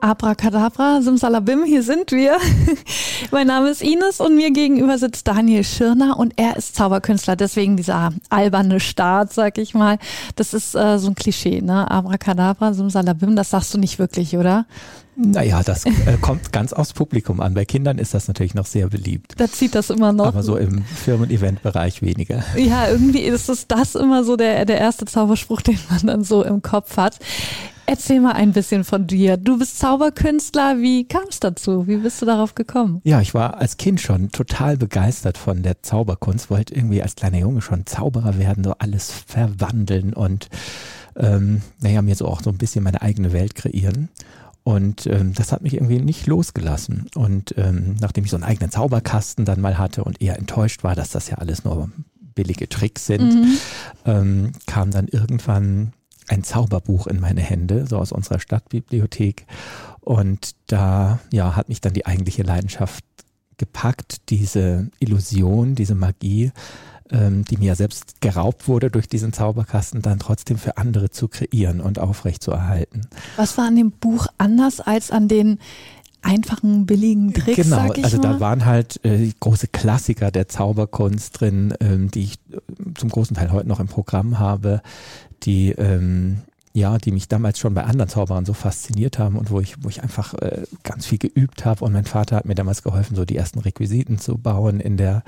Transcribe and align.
Abracadabra, 0.00 1.02
Simsalabim, 1.02 1.64
hier 1.64 1.82
sind 1.82 2.12
wir. 2.12 2.36
mein 3.32 3.48
Name 3.48 3.70
ist 3.70 3.82
Ines 3.82 4.20
und 4.20 4.36
mir 4.36 4.52
gegenüber 4.52 4.96
sitzt 4.96 5.26
Daniel 5.26 5.64
Schirner 5.64 6.18
und 6.18 6.34
er 6.36 6.56
ist 6.56 6.76
Zauberkünstler, 6.76 7.34
deswegen 7.34 7.76
dieser 7.76 8.12
alberne 8.30 8.78
Start, 8.78 9.32
sag 9.32 9.58
ich 9.58 9.74
mal. 9.74 9.98
Das 10.36 10.54
ist 10.54 10.74
äh, 10.74 10.98
so 10.98 11.08
ein 11.08 11.14
Klischee, 11.14 11.60
ne? 11.60 11.90
Abracadabra, 11.90 12.74
Simsalabim, 12.74 13.34
das 13.34 13.50
sagst 13.50 13.74
du 13.74 13.78
nicht 13.78 13.98
wirklich, 13.98 14.36
oder? 14.36 14.66
Naja, 15.16 15.64
das 15.64 15.84
äh, 15.84 15.90
kommt 16.20 16.52
ganz 16.52 16.72
aufs 16.72 16.92
Publikum 16.92 17.40
an. 17.40 17.54
Bei 17.54 17.64
Kindern 17.64 17.98
ist 17.98 18.14
das 18.14 18.28
natürlich 18.28 18.54
noch 18.54 18.66
sehr 18.66 18.86
beliebt. 18.86 19.34
Da 19.36 19.50
zieht 19.50 19.74
das 19.74 19.90
immer 19.90 20.12
noch. 20.12 20.26
Aber 20.26 20.44
so 20.44 20.56
im 20.56 20.84
Firmen-Event-Bereich 20.84 22.02
weniger. 22.02 22.44
Ja, 22.56 22.88
irgendwie 22.88 23.22
ist 23.22 23.48
es 23.48 23.66
das 23.66 23.96
immer 23.96 24.22
so 24.22 24.36
der, 24.36 24.64
der 24.64 24.78
erste 24.78 25.06
Zauberspruch, 25.06 25.60
den 25.62 25.78
man 25.90 26.06
dann 26.06 26.24
so 26.24 26.44
im 26.44 26.62
Kopf 26.62 26.96
hat. 26.96 27.18
Erzähl 27.90 28.20
mal 28.20 28.32
ein 28.32 28.52
bisschen 28.52 28.84
von 28.84 29.06
dir. 29.06 29.38
Du 29.38 29.58
bist 29.58 29.78
Zauberkünstler. 29.78 30.76
Wie 30.76 31.08
kam 31.08 31.22
es 31.30 31.40
dazu? 31.40 31.86
Wie 31.86 31.96
bist 31.96 32.20
du 32.20 32.26
darauf 32.26 32.54
gekommen? 32.54 33.00
Ja, 33.02 33.22
ich 33.22 33.32
war 33.32 33.56
als 33.56 33.78
Kind 33.78 34.02
schon 34.02 34.28
total 34.28 34.76
begeistert 34.76 35.38
von 35.38 35.62
der 35.62 35.82
Zauberkunst. 35.82 36.50
Wollte 36.50 36.74
irgendwie 36.74 37.02
als 37.02 37.16
kleiner 37.16 37.38
Junge 37.38 37.62
schon 37.62 37.86
Zauberer 37.86 38.36
werden, 38.36 38.62
so 38.62 38.74
alles 38.78 39.10
verwandeln 39.10 40.12
und 40.12 40.50
ähm, 41.16 41.62
naja, 41.80 42.02
mir 42.02 42.14
so 42.14 42.28
auch 42.28 42.42
so 42.42 42.50
ein 42.50 42.58
bisschen 42.58 42.84
meine 42.84 43.00
eigene 43.00 43.32
Welt 43.32 43.54
kreieren. 43.54 44.10
Und 44.64 45.06
ähm, 45.06 45.32
das 45.32 45.50
hat 45.50 45.62
mich 45.62 45.72
irgendwie 45.72 45.98
nicht 45.98 46.26
losgelassen. 46.26 47.06
Und 47.14 47.54
ähm, 47.56 47.96
nachdem 48.02 48.24
ich 48.24 48.30
so 48.30 48.36
einen 48.36 48.44
eigenen 48.44 48.70
Zauberkasten 48.70 49.46
dann 49.46 49.62
mal 49.62 49.78
hatte 49.78 50.04
und 50.04 50.20
eher 50.20 50.36
enttäuscht 50.36 50.84
war, 50.84 50.94
dass 50.94 51.08
das 51.08 51.30
ja 51.30 51.38
alles 51.38 51.64
nur 51.64 51.90
billige 52.34 52.68
Tricks 52.68 53.06
sind, 53.06 53.34
mhm. 53.34 53.58
ähm, 54.04 54.52
kam 54.66 54.90
dann 54.90 55.08
irgendwann 55.08 55.94
ein 56.28 56.44
Zauberbuch 56.44 57.06
in 57.06 57.20
meine 57.20 57.40
Hände, 57.40 57.86
so 57.86 57.98
aus 57.98 58.12
unserer 58.12 58.40
Stadtbibliothek. 58.40 59.46
Und 60.00 60.54
da 60.66 61.18
ja, 61.32 61.56
hat 61.56 61.68
mich 61.68 61.80
dann 61.80 61.92
die 61.92 62.06
eigentliche 62.06 62.42
Leidenschaft 62.42 63.04
gepackt, 63.58 64.30
diese 64.30 64.90
Illusion, 65.00 65.74
diese 65.74 65.94
Magie, 65.94 66.52
ähm, 67.10 67.44
die 67.44 67.56
mir 67.56 67.74
selbst 67.74 68.20
geraubt 68.20 68.68
wurde 68.68 68.90
durch 68.90 69.08
diesen 69.08 69.32
Zauberkasten, 69.32 70.02
dann 70.02 70.18
trotzdem 70.18 70.58
für 70.58 70.76
andere 70.76 71.10
zu 71.10 71.28
kreieren 71.28 71.80
und 71.80 71.98
aufrechtzuerhalten. 71.98 73.02
Was 73.36 73.58
war 73.58 73.66
an 73.66 73.76
dem 73.76 73.90
Buch 73.90 74.26
anders 74.38 74.80
als 74.80 75.10
an 75.10 75.28
den 75.28 75.58
einfachen, 76.20 76.84
billigen 76.84 77.32
Tricks. 77.32 77.62
Genau, 77.62 77.92
also 77.92 78.16
mal. 78.16 78.22
da 78.22 78.40
waren 78.40 78.64
halt 78.64 79.00
äh, 79.04 79.30
große 79.38 79.68
Klassiker 79.68 80.30
der 80.30 80.48
Zauberkunst 80.48 81.40
drin, 81.40 81.74
ähm, 81.80 82.10
die 82.10 82.24
ich 82.24 82.38
äh, 82.50 82.58
zum 82.96 83.08
großen 83.08 83.36
Teil 83.36 83.52
heute 83.52 83.68
noch 83.68 83.80
im 83.80 83.86
Programm 83.86 84.38
habe 84.38 84.82
die 85.44 85.70
ähm, 85.72 86.42
ja, 86.78 86.96
die 86.98 87.10
mich 87.10 87.28
damals 87.28 87.58
schon 87.58 87.74
bei 87.74 87.84
anderen 87.84 88.08
Zauberern 88.08 88.44
so 88.44 88.54
fasziniert 88.54 89.18
haben 89.18 89.36
und 89.36 89.50
wo 89.50 89.60
ich, 89.60 89.82
wo 89.82 89.88
ich 89.88 90.02
einfach 90.02 90.34
äh, 90.34 90.62
ganz 90.84 91.06
viel 91.06 91.18
geübt 91.18 91.64
habe. 91.64 91.84
Und 91.84 91.92
mein 91.92 92.04
Vater 92.04 92.36
hat 92.36 92.44
mir 92.44 92.54
damals 92.54 92.82
geholfen, 92.82 93.16
so 93.16 93.24
die 93.24 93.36
ersten 93.36 93.58
Requisiten 93.58 94.18
zu 94.18 94.38
bauen 94.38 94.78
in 94.78 94.96
der 94.96 95.24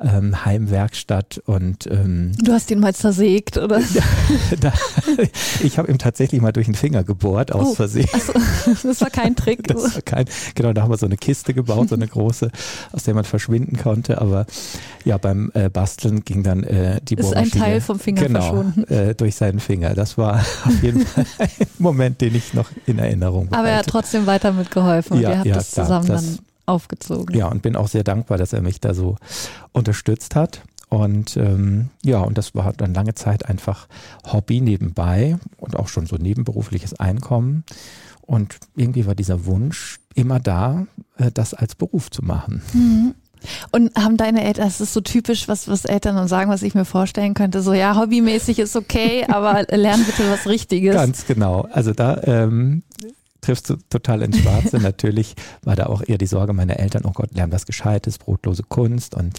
ähm, 0.00 0.44
Heimwerkstatt. 0.44 1.42
Und 1.44 1.86
ähm, 1.86 2.32
du 2.42 2.52
hast 2.52 2.70
ihn 2.70 2.80
mal 2.80 2.94
zersägt, 2.94 3.58
oder? 3.58 3.80
da, 4.60 4.72
ich 5.62 5.78
habe 5.78 5.90
ihm 5.90 5.98
tatsächlich 5.98 6.40
mal 6.40 6.52
durch 6.52 6.66
den 6.66 6.74
Finger 6.74 7.04
gebohrt 7.04 7.52
aus 7.52 7.68
oh, 7.68 7.74
Versehen. 7.74 8.08
Also, 8.12 8.32
das 8.88 9.00
war 9.00 9.10
kein 9.10 9.36
Trick. 9.36 9.64
Das 9.68 9.94
war 9.94 10.02
kein, 10.02 10.26
genau, 10.54 10.72
da 10.72 10.82
haben 10.82 10.90
wir 10.90 10.96
so 10.96 11.06
eine 11.06 11.16
Kiste 11.16 11.52
gebaut, 11.52 11.90
so 11.90 11.94
eine 11.94 12.08
große, 12.08 12.50
aus 12.92 13.04
der 13.04 13.14
man 13.14 13.24
verschwinden 13.24 13.76
konnte. 13.76 14.20
Aber 14.20 14.46
ja, 15.04 15.18
beim 15.18 15.50
äh, 15.54 15.68
Basteln 15.68 16.24
ging 16.24 16.42
dann 16.42 16.62
äh, 16.62 17.00
die 17.02 17.14
Ist 17.14 17.34
ein 17.34 17.50
Teil 17.50 17.80
vom 17.82 17.98
Finger 17.98 18.22
genau, 18.22 18.40
verschwunden. 18.40 18.84
Äh, 18.92 19.14
durch 19.14 19.36
seinen 19.36 19.60
Finger. 19.60 19.94
Das 19.94 20.16
war 20.16 20.40
auf 20.64 20.82
jeden 20.82 20.85
Fall 21.06 21.26
ein 21.38 21.66
Moment, 21.78 22.20
den 22.20 22.34
ich 22.34 22.54
noch 22.54 22.70
in 22.86 22.98
Erinnerung 22.98 23.46
habe. 23.46 23.58
Aber 23.58 23.68
er 23.68 23.78
hat 23.78 23.86
trotzdem 23.86 24.26
weiter 24.26 24.52
mitgeholfen 24.52 25.20
ja, 25.20 25.28
und 25.28 25.32
ihr 25.32 25.38
habt 25.38 25.46
ja, 25.46 25.54
das 25.54 25.70
zusammen 25.70 26.06
das, 26.06 26.24
dann 26.24 26.38
aufgezogen. 26.66 27.36
Ja, 27.36 27.48
und 27.48 27.62
bin 27.62 27.76
auch 27.76 27.88
sehr 27.88 28.04
dankbar, 28.04 28.38
dass 28.38 28.52
er 28.52 28.62
mich 28.62 28.80
da 28.80 28.94
so 28.94 29.16
unterstützt 29.72 30.34
hat. 30.34 30.62
Und 30.88 31.36
ähm, 31.36 31.90
ja, 32.04 32.20
und 32.20 32.38
das 32.38 32.54
war 32.54 32.72
dann 32.72 32.94
lange 32.94 33.14
Zeit 33.14 33.46
einfach 33.46 33.88
Hobby 34.24 34.60
nebenbei 34.60 35.36
und 35.56 35.76
auch 35.76 35.88
schon 35.88 36.06
so 36.06 36.16
nebenberufliches 36.16 36.98
Einkommen. 37.00 37.64
Und 38.22 38.58
irgendwie 38.76 39.06
war 39.06 39.14
dieser 39.14 39.46
Wunsch 39.46 40.00
immer 40.14 40.40
da, 40.40 40.86
äh, 41.16 41.30
das 41.32 41.54
als 41.54 41.74
Beruf 41.74 42.10
zu 42.10 42.24
machen. 42.24 42.62
Mhm. 42.72 43.14
Und 43.72 43.94
haben 43.96 44.16
deine 44.16 44.44
Eltern, 44.44 44.64
das 44.64 44.80
ist 44.80 44.92
so 44.92 45.00
typisch, 45.00 45.48
was, 45.48 45.68
was 45.68 45.84
Eltern 45.84 46.16
dann 46.16 46.28
sagen, 46.28 46.50
was 46.50 46.62
ich 46.62 46.74
mir 46.74 46.84
vorstellen 46.84 47.34
könnte, 47.34 47.62
so 47.62 47.72
ja, 47.72 47.96
hobbymäßig 47.96 48.58
ist 48.58 48.76
okay, 48.76 49.24
aber 49.28 49.64
lern 49.70 50.04
bitte 50.04 50.30
was 50.30 50.46
Richtiges. 50.46 50.94
Ganz 50.94 51.26
genau. 51.26 51.68
Also 51.70 51.92
da 51.92 52.20
ähm, 52.24 52.82
triffst 53.40 53.70
du 53.70 53.76
total 53.90 54.22
ins 54.22 54.38
Schwarze. 54.38 54.78
Natürlich 54.78 55.34
war 55.62 55.76
da 55.76 55.86
auch 55.86 56.02
eher 56.06 56.18
die 56.18 56.26
Sorge 56.26 56.52
meiner 56.52 56.78
Eltern, 56.78 57.02
oh 57.04 57.12
Gott, 57.12 57.34
lern 57.34 57.52
was 57.52 57.66
Gescheites, 57.66 58.18
brotlose 58.18 58.64
Kunst. 58.64 59.14
Und 59.14 59.38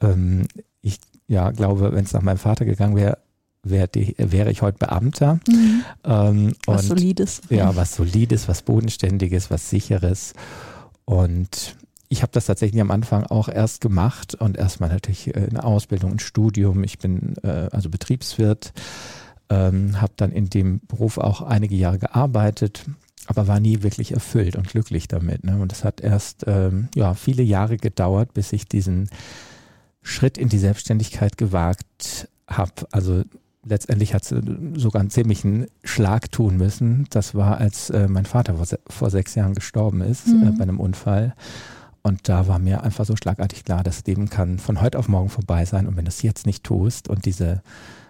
ähm, 0.00 0.46
ich 0.82 0.98
ja, 1.28 1.50
glaube, 1.50 1.92
wenn 1.92 2.04
es 2.04 2.12
nach 2.12 2.22
meinem 2.22 2.38
Vater 2.38 2.64
gegangen 2.64 2.96
wäre, 2.96 3.18
wär 3.62 3.88
wäre 3.92 4.50
ich 4.50 4.62
heute 4.62 4.78
Beamter. 4.78 5.40
Mhm. 5.46 5.84
Ähm, 6.04 6.52
was 6.66 6.82
und, 6.82 6.98
Solides. 6.98 7.42
Ja, 7.50 7.76
was 7.76 7.94
Solides, 7.94 8.48
was 8.48 8.62
Bodenständiges, 8.62 9.50
was 9.50 9.70
Sicheres. 9.70 10.34
Und 11.04 11.76
ich 12.08 12.22
habe 12.22 12.32
das 12.32 12.46
tatsächlich 12.46 12.80
am 12.80 12.90
Anfang 12.90 13.24
auch 13.24 13.48
erst 13.48 13.80
gemacht 13.80 14.34
und 14.34 14.56
erstmal 14.56 14.88
natürlich 14.88 15.28
äh, 15.28 15.46
eine 15.50 15.64
Ausbildung, 15.64 16.12
ein 16.12 16.18
Studium. 16.18 16.82
Ich 16.84 16.98
bin 16.98 17.34
äh, 17.42 17.68
also 17.70 17.90
Betriebswirt, 17.90 18.72
ähm, 19.50 20.00
habe 20.00 20.12
dann 20.16 20.32
in 20.32 20.48
dem 20.48 20.80
Beruf 20.86 21.18
auch 21.18 21.42
einige 21.42 21.74
Jahre 21.74 21.98
gearbeitet, 21.98 22.84
aber 23.26 23.46
war 23.46 23.60
nie 23.60 23.82
wirklich 23.82 24.12
erfüllt 24.12 24.56
und 24.56 24.68
glücklich 24.68 25.08
damit. 25.08 25.44
Ne? 25.44 25.58
Und 25.58 25.72
es 25.72 25.84
hat 25.84 26.00
erst 26.00 26.44
ähm, 26.46 26.88
ja 26.94 27.14
viele 27.14 27.42
Jahre 27.42 27.76
gedauert, 27.76 28.32
bis 28.32 28.52
ich 28.52 28.66
diesen 28.66 29.10
Schritt 30.02 30.38
in 30.38 30.48
die 30.48 30.58
Selbstständigkeit 30.58 31.36
gewagt 31.36 32.28
habe. 32.48 32.72
Also 32.90 33.24
letztendlich 33.66 34.14
hat 34.14 34.22
es 34.22 34.28
sogar 34.74 35.00
einen 35.00 35.10
ziemlichen 35.10 35.66
Schlag 35.84 36.32
tun 36.32 36.56
müssen. 36.56 37.06
Das 37.10 37.34
war, 37.34 37.58
als 37.58 37.90
äh, 37.90 38.08
mein 38.08 38.24
Vater 38.24 38.54
vor, 38.54 38.78
vor, 38.88 39.10
sechs 39.10 39.34
Jahren 39.34 39.54
gestorben 39.54 40.00
ist 40.00 40.26
äh, 40.28 40.30
mhm. 40.30 40.48
äh, 40.48 40.50
bei 40.52 40.62
einem 40.62 40.80
Unfall. 40.80 41.34
Und 42.08 42.26
da 42.28 42.48
war 42.48 42.58
mir 42.58 42.82
einfach 42.82 43.04
so 43.04 43.16
schlagartig 43.16 43.64
klar, 43.64 43.84
das 43.84 44.04
Leben 44.06 44.30
kann 44.30 44.58
von 44.58 44.80
heute 44.80 44.98
auf 44.98 45.08
morgen 45.08 45.28
vorbei 45.28 45.66
sein. 45.66 45.86
Und 45.86 45.96
wenn 45.96 46.06
du 46.06 46.08
es 46.08 46.22
jetzt 46.22 46.46
nicht 46.46 46.64
tust 46.64 47.08
und 47.08 47.26
diese 47.26 47.62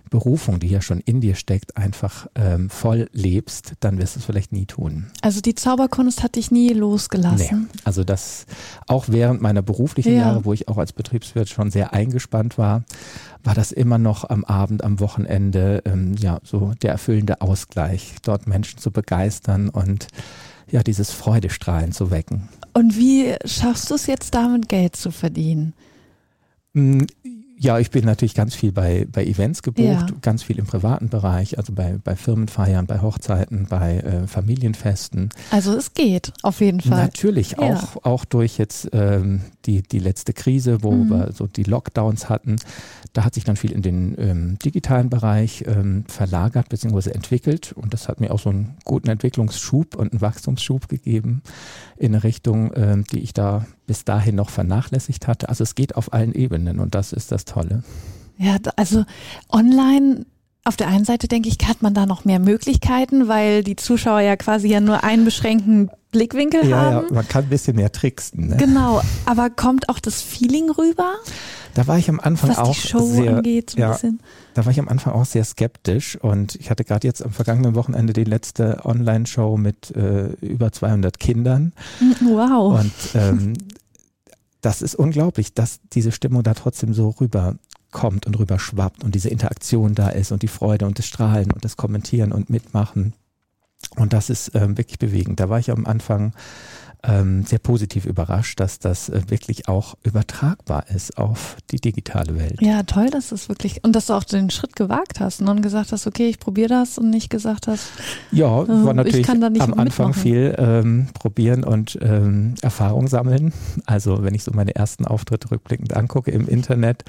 Berufung, 0.08 0.60
die 0.60 0.68
ja 0.68 0.80
schon 0.80 1.00
in 1.00 1.20
dir 1.20 1.34
steckt, 1.34 1.76
einfach 1.76 2.28
ähm, 2.36 2.70
voll 2.70 3.08
lebst, 3.12 3.72
dann 3.80 3.98
wirst 3.98 4.14
du 4.14 4.20
es 4.20 4.24
vielleicht 4.24 4.52
nie 4.52 4.66
tun. 4.66 5.06
Also 5.20 5.40
die 5.40 5.56
Zauberkunst 5.56 6.22
hat 6.22 6.36
dich 6.36 6.52
nie 6.52 6.72
losgelassen. 6.72 7.68
Nee. 7.72 7.80
Also 7.84 8.04
das 8.04 8.46
auch 8.86 9.06
während 9.08 9.42
meiner 9.42 9.62
beruflichen 9.62 10.14
ja. 10.14 10.20
Jahre, 10.20 10.44
wo 10.44 10.52
ich 10.52 10.68
auch 10.68 10.78
als 10.78 10.92
Betriebswirt 10.92 11.48
schon 11.48 11.72
sehr 11.72 11.92
eingespannt 11.92 12.56
war, 12.56 12.84
war 13.42 13.54
das 13.54 13.72
immer 13.72 13.98
noch 13.98 14.30
am 14.30 14.44
Abend, 14.44 14.84
am 14.84 15.00
Wochenende, 15.00 15.82
ähm, 15.84 16.14
ja, 16.16 16.38
so 16.44 16.72
der 16.82 16.92
erfüllende 16.92 17.40
Ausgleich, 17.40 18.14
dort 18.22 18.46
Menschen 18.46 18.78
zu 18.78 18.92
begeistern 18.92 19.68
und 19.68 20.06
ja, 20.70 20.82
dieses 20.82 21.10
Freudestrahlen 21.10 21.92
zu 21.92 22.10
wecken. 22.10 22.48
Und 22.74 22.96
wie 22.96 23.34
schaffst 23.44 23.90
du 23.90 23.94
es 23.94 24.06
jetzt 24.06 24.34
damit, 24.34 24.68
Geld 24.68 24.96
zu 24.96 25.10
verdienen? 25.10 25.74
Ja, 27.60 27.78
ich 27.80 27.90
bin 27.90 28.04
natürlich 28.04 28.34
ganz 28.34 28.54
viel 28.54 28.70
bei, 28.70 29.06
bei 29.10 29.24
Events 29.24 29.62
gebucht, 29.62 30.10
ja. 30.10 30.16
ganz 30.22 30.44
viel 30.44 30.58
im 30.60 30.66
privaten 30.66 31.08
Bereich, 31.08 31.58
also 31.58 31.72
bei, 31.72 31.98
bei 32.02 32.14
Firmenfeiern, 32.14 32.86
bei 32.86 33.02
Hochzeiten, 33.02 33.66
bei 33.68 33.98
äh, 33.98 34.26
Familienfesten. 34.28 35.30
Also 35.50 35.76
es 35.76 35.92
geht 35.92 36.32
auf 36.42 36.60
jeden 36.60 36.80
Fall. 36.80 37.02
Natürlich, 37.02 37.52
ja. 37.52 37.58
auch, 37.58 38.04
auch 38.04 38.24
durch 38.24 38.58
jetzt 38.58 38.90
ähm, 38.92 39.40
die, 39.66 39.82
die 39.82 39.98
letzte 39.98 40.32
Krise, 40.34 40.84
wo 40.84 40.92
mhm. 40.92 41.10
wir 41.10 41.32
so 41.32 41.48
die 41.48 41.64
Lockdowns 41.64 42.28
hatten. 42.28 42.56
Da 43.12 43.24
hat 43.24 43.34
sich 43.34 43.42
dann 43.42 43.56
viel 43.56 43.72
in 43.72 43.82
den 43.82 44.14
ähm, 44.18 44.58
digitalen 44.60 45.10
Bereich 45.10 45.64
ähm, 45.66 46.04
verlagert 46.06 46.68
bzw. 46.68 47.10
entwickelt 47.10 47.72
und 47.72 47.92
das 47.92 48.08
hat 48.08 48.20
mir 48.20 48.30
auch 48.30 48.38
so 48.38 48.50
einen 48.50 48.76
guten 48.84 49.08
Entwicklungsschub 49.08 49.96
und 49.96 50.12
einen 50.12 50.20
Wachstumsschub 50.20 50.88
gegeben 50.88 51.42
in 51.96 52.14
eine 52.14 52.22
Richtung, 52.22 52.70
ähm, 52.76 53.04
die 53.10 53.18
ich 53.18 53.34
da 53.34 53.66
bis 53.88 54.04
dahin 54.04 54.36
noch 54.36 54.50
vernachlässigt 54.50 55.26
hatte. 55.26 55.48
Also 55.48 55.64
es 55.64 55.74
geht 55.74 55.96
auf 55.96 56.12
allen 56.12 56.34
Ebenen 56.34 56.78
und 56.78 56.94
das 56.94 57.12
ist 57.12 57.32
das 57.32 57.46
Tolle. 57.48 57.82
Ja, 58.38 58.56
also 58.76 59.04
online 59.50 60.26
auf 60.64 60.76
der 60.76 60.88
einen 60.88 61.04
Seite 61.04 61.28
denke 61.28 61.48
ich, 61.48 61.56
hat 61.66 61.82
man 61.82 61.94
da 61.94 62.04
noch 62.04 62.24
mehr 62.24 62.38
Möglichkeiten, 62.38 63.26
weil 63.26 63.64
die 63.64 63.74
Zuschauer 63.76 64.20
ja 64.20 64.36
quasi 64.36 64.68
ja 64.68 64.80
nur 64.80 65.02
einen 65.02 65.24
beschränkten 65.24 65.90
Blickwinkel 66.12 66.68
ja, 66.68 66.76
haben. 66.76 67.06
Ja, 67.08 67.14
man 67.14 67.26
kann 67.26 67.44
ein 67.44 67.48
bisschen 67.48 67.76
mehr 67.76 67.90
tricksen. 67.90 68.48
Ne? 68.48 68.56
Genau, 68.58 69.00
aber 69.24 69.50
kommt 69.50 69.88
auch 69.88 69.98
das 69.98 70.20
Feeling 70.20 70.70
rüber? 70.70 71.14
Da 71.74 71.86
war 71.86 71.98
ich 71.98 72.08
am 72.08 72.20
Anfang 72.20 72.50
was 72.50 72.58
auch 72.58 72.74
die 72.74 72.88
Show 72.88 73.00
sehr, 73.00 73.36
angeht, 73.36 73.70
so 73.70 73.76
ein 73.76 73.80
ja, 73.80 73.92
bisschen. 73.92 74.20
da 74.54 74.64
war 74.64 74.72
ich 74.72 74.80
am 74.80 74.88
Anfang 74.88 75.12
auch 75.12 75.24
sehr 75.24 75.44
skeptisch 75.44 76.16
und 76.16 76.54
ich 76.56 76.70
hatte 76.70 76.84
gerade 76.84 77.06
jetzt 77.06 77.22
am 77.22 77.30
vergangenen 77.30 77.74
Wochenende 77.74 78.12
die 78.12 78.24
letzte 78.24 78.84
Online-Show 78.84 79.56
mit 79.56 79.94
äh, 79.94 80.28
über 80.40 80.72
200 80.72 81.18
Kindern 81.18 81.72
Wow. 82.20 82.80
und 82.80 82.92
ähm, 83.14 83.52
das 84.68 84.82
ist 84.82 84.96
unglaublich, 84.96 85.54
dass 85.54 85.80
diese 85.94 86.12
Stimmung 86.12 86.42
da 86.42 86.52
trotzdem 86.52 86.92
so 86.92 87.08
rüberkommt 87.08 88.26
und 88.26 88.38
rüberschwappt 88.38 89.02
und 89.02 89.14
diese 89.14 89.30
Interaktion 89.30 89.94
da 89.94 90.10
ist 90.10 90.30
und 90.30 90.42
die 90.42 90.46
Freude 90.48 90.84
und 90.84 90.98
das 90.98 91.06
Strahlen 91.06 91.50
und 91.50 91.64
das 91.64 91.78
Kommentieren 91.78 92.32
und 92.32 92.50
Mitmachen. 92.50 93.14
Und 93.96 94.12
das 94.12 94.28
ist 94.28 94.54
ähm, 94.54 94.76
wirklich 94.76 94.98
bewegend. 94.98 95.40
Da 95.40 95.48
war 95.48 95.58
ich 95.58 95.70
am 95.70 95.86
Anfang 95.86 96.34
ähm, 97.04 97.44
sehr 97.44 97.58
positiv 97.60 98.04
überrascht, 98.06 98.58
dass 98.60 98.78
das 98.80 99.08
äh, 99.08 99.22
wirklich 99.28 99.68
auch 99.68 99.94
übertragbar 100.02 100.84
ist 100.94 101.16
auf 101.16 101.56
die 101.70 101.80
digitale 101.80 102.36
Welt. 102.36 102.60
Ja, 102.60 102.82
toll, 102.82 103.08
dass 103.10 103.30
es 103.32 103.48
wirklich 103.48 103.84
und 103.84 103.94
dass 103.94 104.06
du 104.06 104.14
auch 104.14 104.24
den 104.24 104.50
Schritt 104.50 104.74
gewagt 104.74 105.20
hast 105.20 105.40
und 105.40 105.62
gesagt 105.62 105.92
hast, 105.92 106.06
okay, 106.06 106.28
ich 106.28 106.40
probiere 106.40 106.68
das 106.68 106.98
und 106.98 107.10
nicht 107.10 107.30
gesagt 107.30 107.66
hast, 107.68 107.90
Ja, 108.32 108.62
Äh, 108.62 108.68
war 108.68 108.88
ich 108.90 108.94
natürlich 108.96 109.26
kann 109.26 109.40
da 109.40 109.48
nicht 109.48 109.62
am 109.62 109.74
Anfang 109.74 110.08
mitmachen. 110.08 110.14
viel 110.22 110.54
ähm, 110.58 111.08
probieren 111.14 111.62
und 111.64 111.98
ähm, 112.02 112.54
Erfahrung 112.62 113.06
sammeln. 113.08 113.52
Also 113.86 114.22
wenn 114.24 114.34
ich 114.34 114.42
so 114.44 114.50
meine 114.52 114.74
ersten 114.74 115.04
Auftritte 115.06 115.50
rückblickend 115.50 115.94
angucke 115.96 116.30
im 116.30 116.48
Internet, 116.48 117.04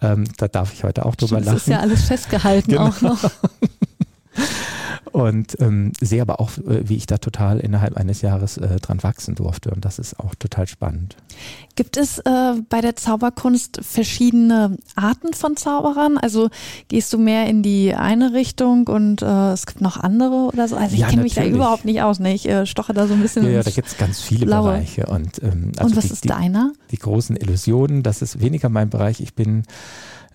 ähm, 0.00 0.24
da 0.36 0.48
darf 0.48 0.72
ich 0.72 0.84
heute 0.84 1.06
auch 1.06 1.16
drüber 1.16 1.36
Stimmt, 1.40 1.46
das 1.48 1.54
ist 1.62 1.66
lachen. 1.68 1.72
ja 1.72 1.80
alles 1.80 2.04
festgehalten 2.04 2.70
Genau. 2.74 2.86
auch 2.88 3.00
noch. 3.00 3.30
Und 5.14 5.60
ähm, 5.60 5.92
sehe 6.00 6.20
aber 6.22 6.40
auch, 6.40 6.58
äh, 6.58 6.88
wie 6.88 6.96
ich 6.96 7.06
da 7.06 7.18
total 7.18 7.60
innerhalb 7.60 7.96
eines 7.96 8.20
Jahres 8.20 8.56
äh, 8.56 8.80
dran 8.80 9.00
wachsen 9.04 9.36
durfte. 9.36 9.70
Und 9.70 9.84
das 9.84 10.00
ist 10.00 10.18
auch 10.18 10.34
total 10.34 10.66
spannend. 10.66 11.14
Gibt 11.76 11.96
es 11.96 12.18
äh, 12.18 12.54
bei 12.68 12.80
der 12.80 12.96
Zauberkunst 12.96 13.78
verschiedene 13.80 14.76
Arten 14.96 15.32
von 15.32 15.56
Zauberern? 15.56 16.18
Also 16.18 16.50
gehst 16.88 17.12
du 17.12 17.18
mehr 17.18 17.46
in 17.46 17.62
die 17.62 17.94
eine 17.94 18.32
Richtung 18.32 18.88
und 18.88 19.22
äh, 19.22 19.52
es 19.52 19.66
gibt 19.66 19.80
noch 19.80 19.98
andere 19.98 20.50
oder 20.52 20.66
so? 20.66 20.74
Also 20.74 20.94
ich 20.94 21.02
Ja, 21.02 21.10
kenne 21.10 21.22
mich 21.22 21.34
da 21.34 21.44
überhaupt 21.44 21.84
nicht 21.84 22.02
aus. 22.02 22.18
Ne? 22.18 22.34
Ich 22.34 22.48
äh, 22.48 22.66
stoche 22.66 22.92
da 22.92 23.06
so 23.06 23.14
ein 23.14 23.22
bisschen 23.22 23.44
Ja, 23.44 23.50
ja 23.50 23.62
da 23.62 23.70
gibt 23.70 23.86
es 23.86 23.96
ganz 23.96 24.20
viele 24.20 24.46
Blaue. 24.46 24.72
Bereiche. 24.72 25.06
Und, 25.06 25.40
ähm, 25.44 25.70
also 25.76 25.90
Und 25.90 25.96
was 25.96 26.06
die, 26.06 26.12
ist 26.12 26.24
die, 26.24 26.28
deiner? 26.28 26.72
die 26.90 26.98
großen 26.98 27.36
Illusionen, 27.36 28.02
das 28.02 28.20
ist 28.20 28.40
weniger 28.40 28.68
mein 28.68 28.90
Bereich. 28.90 29.20
Ich 29.20 29.34
bin 29.34 29.62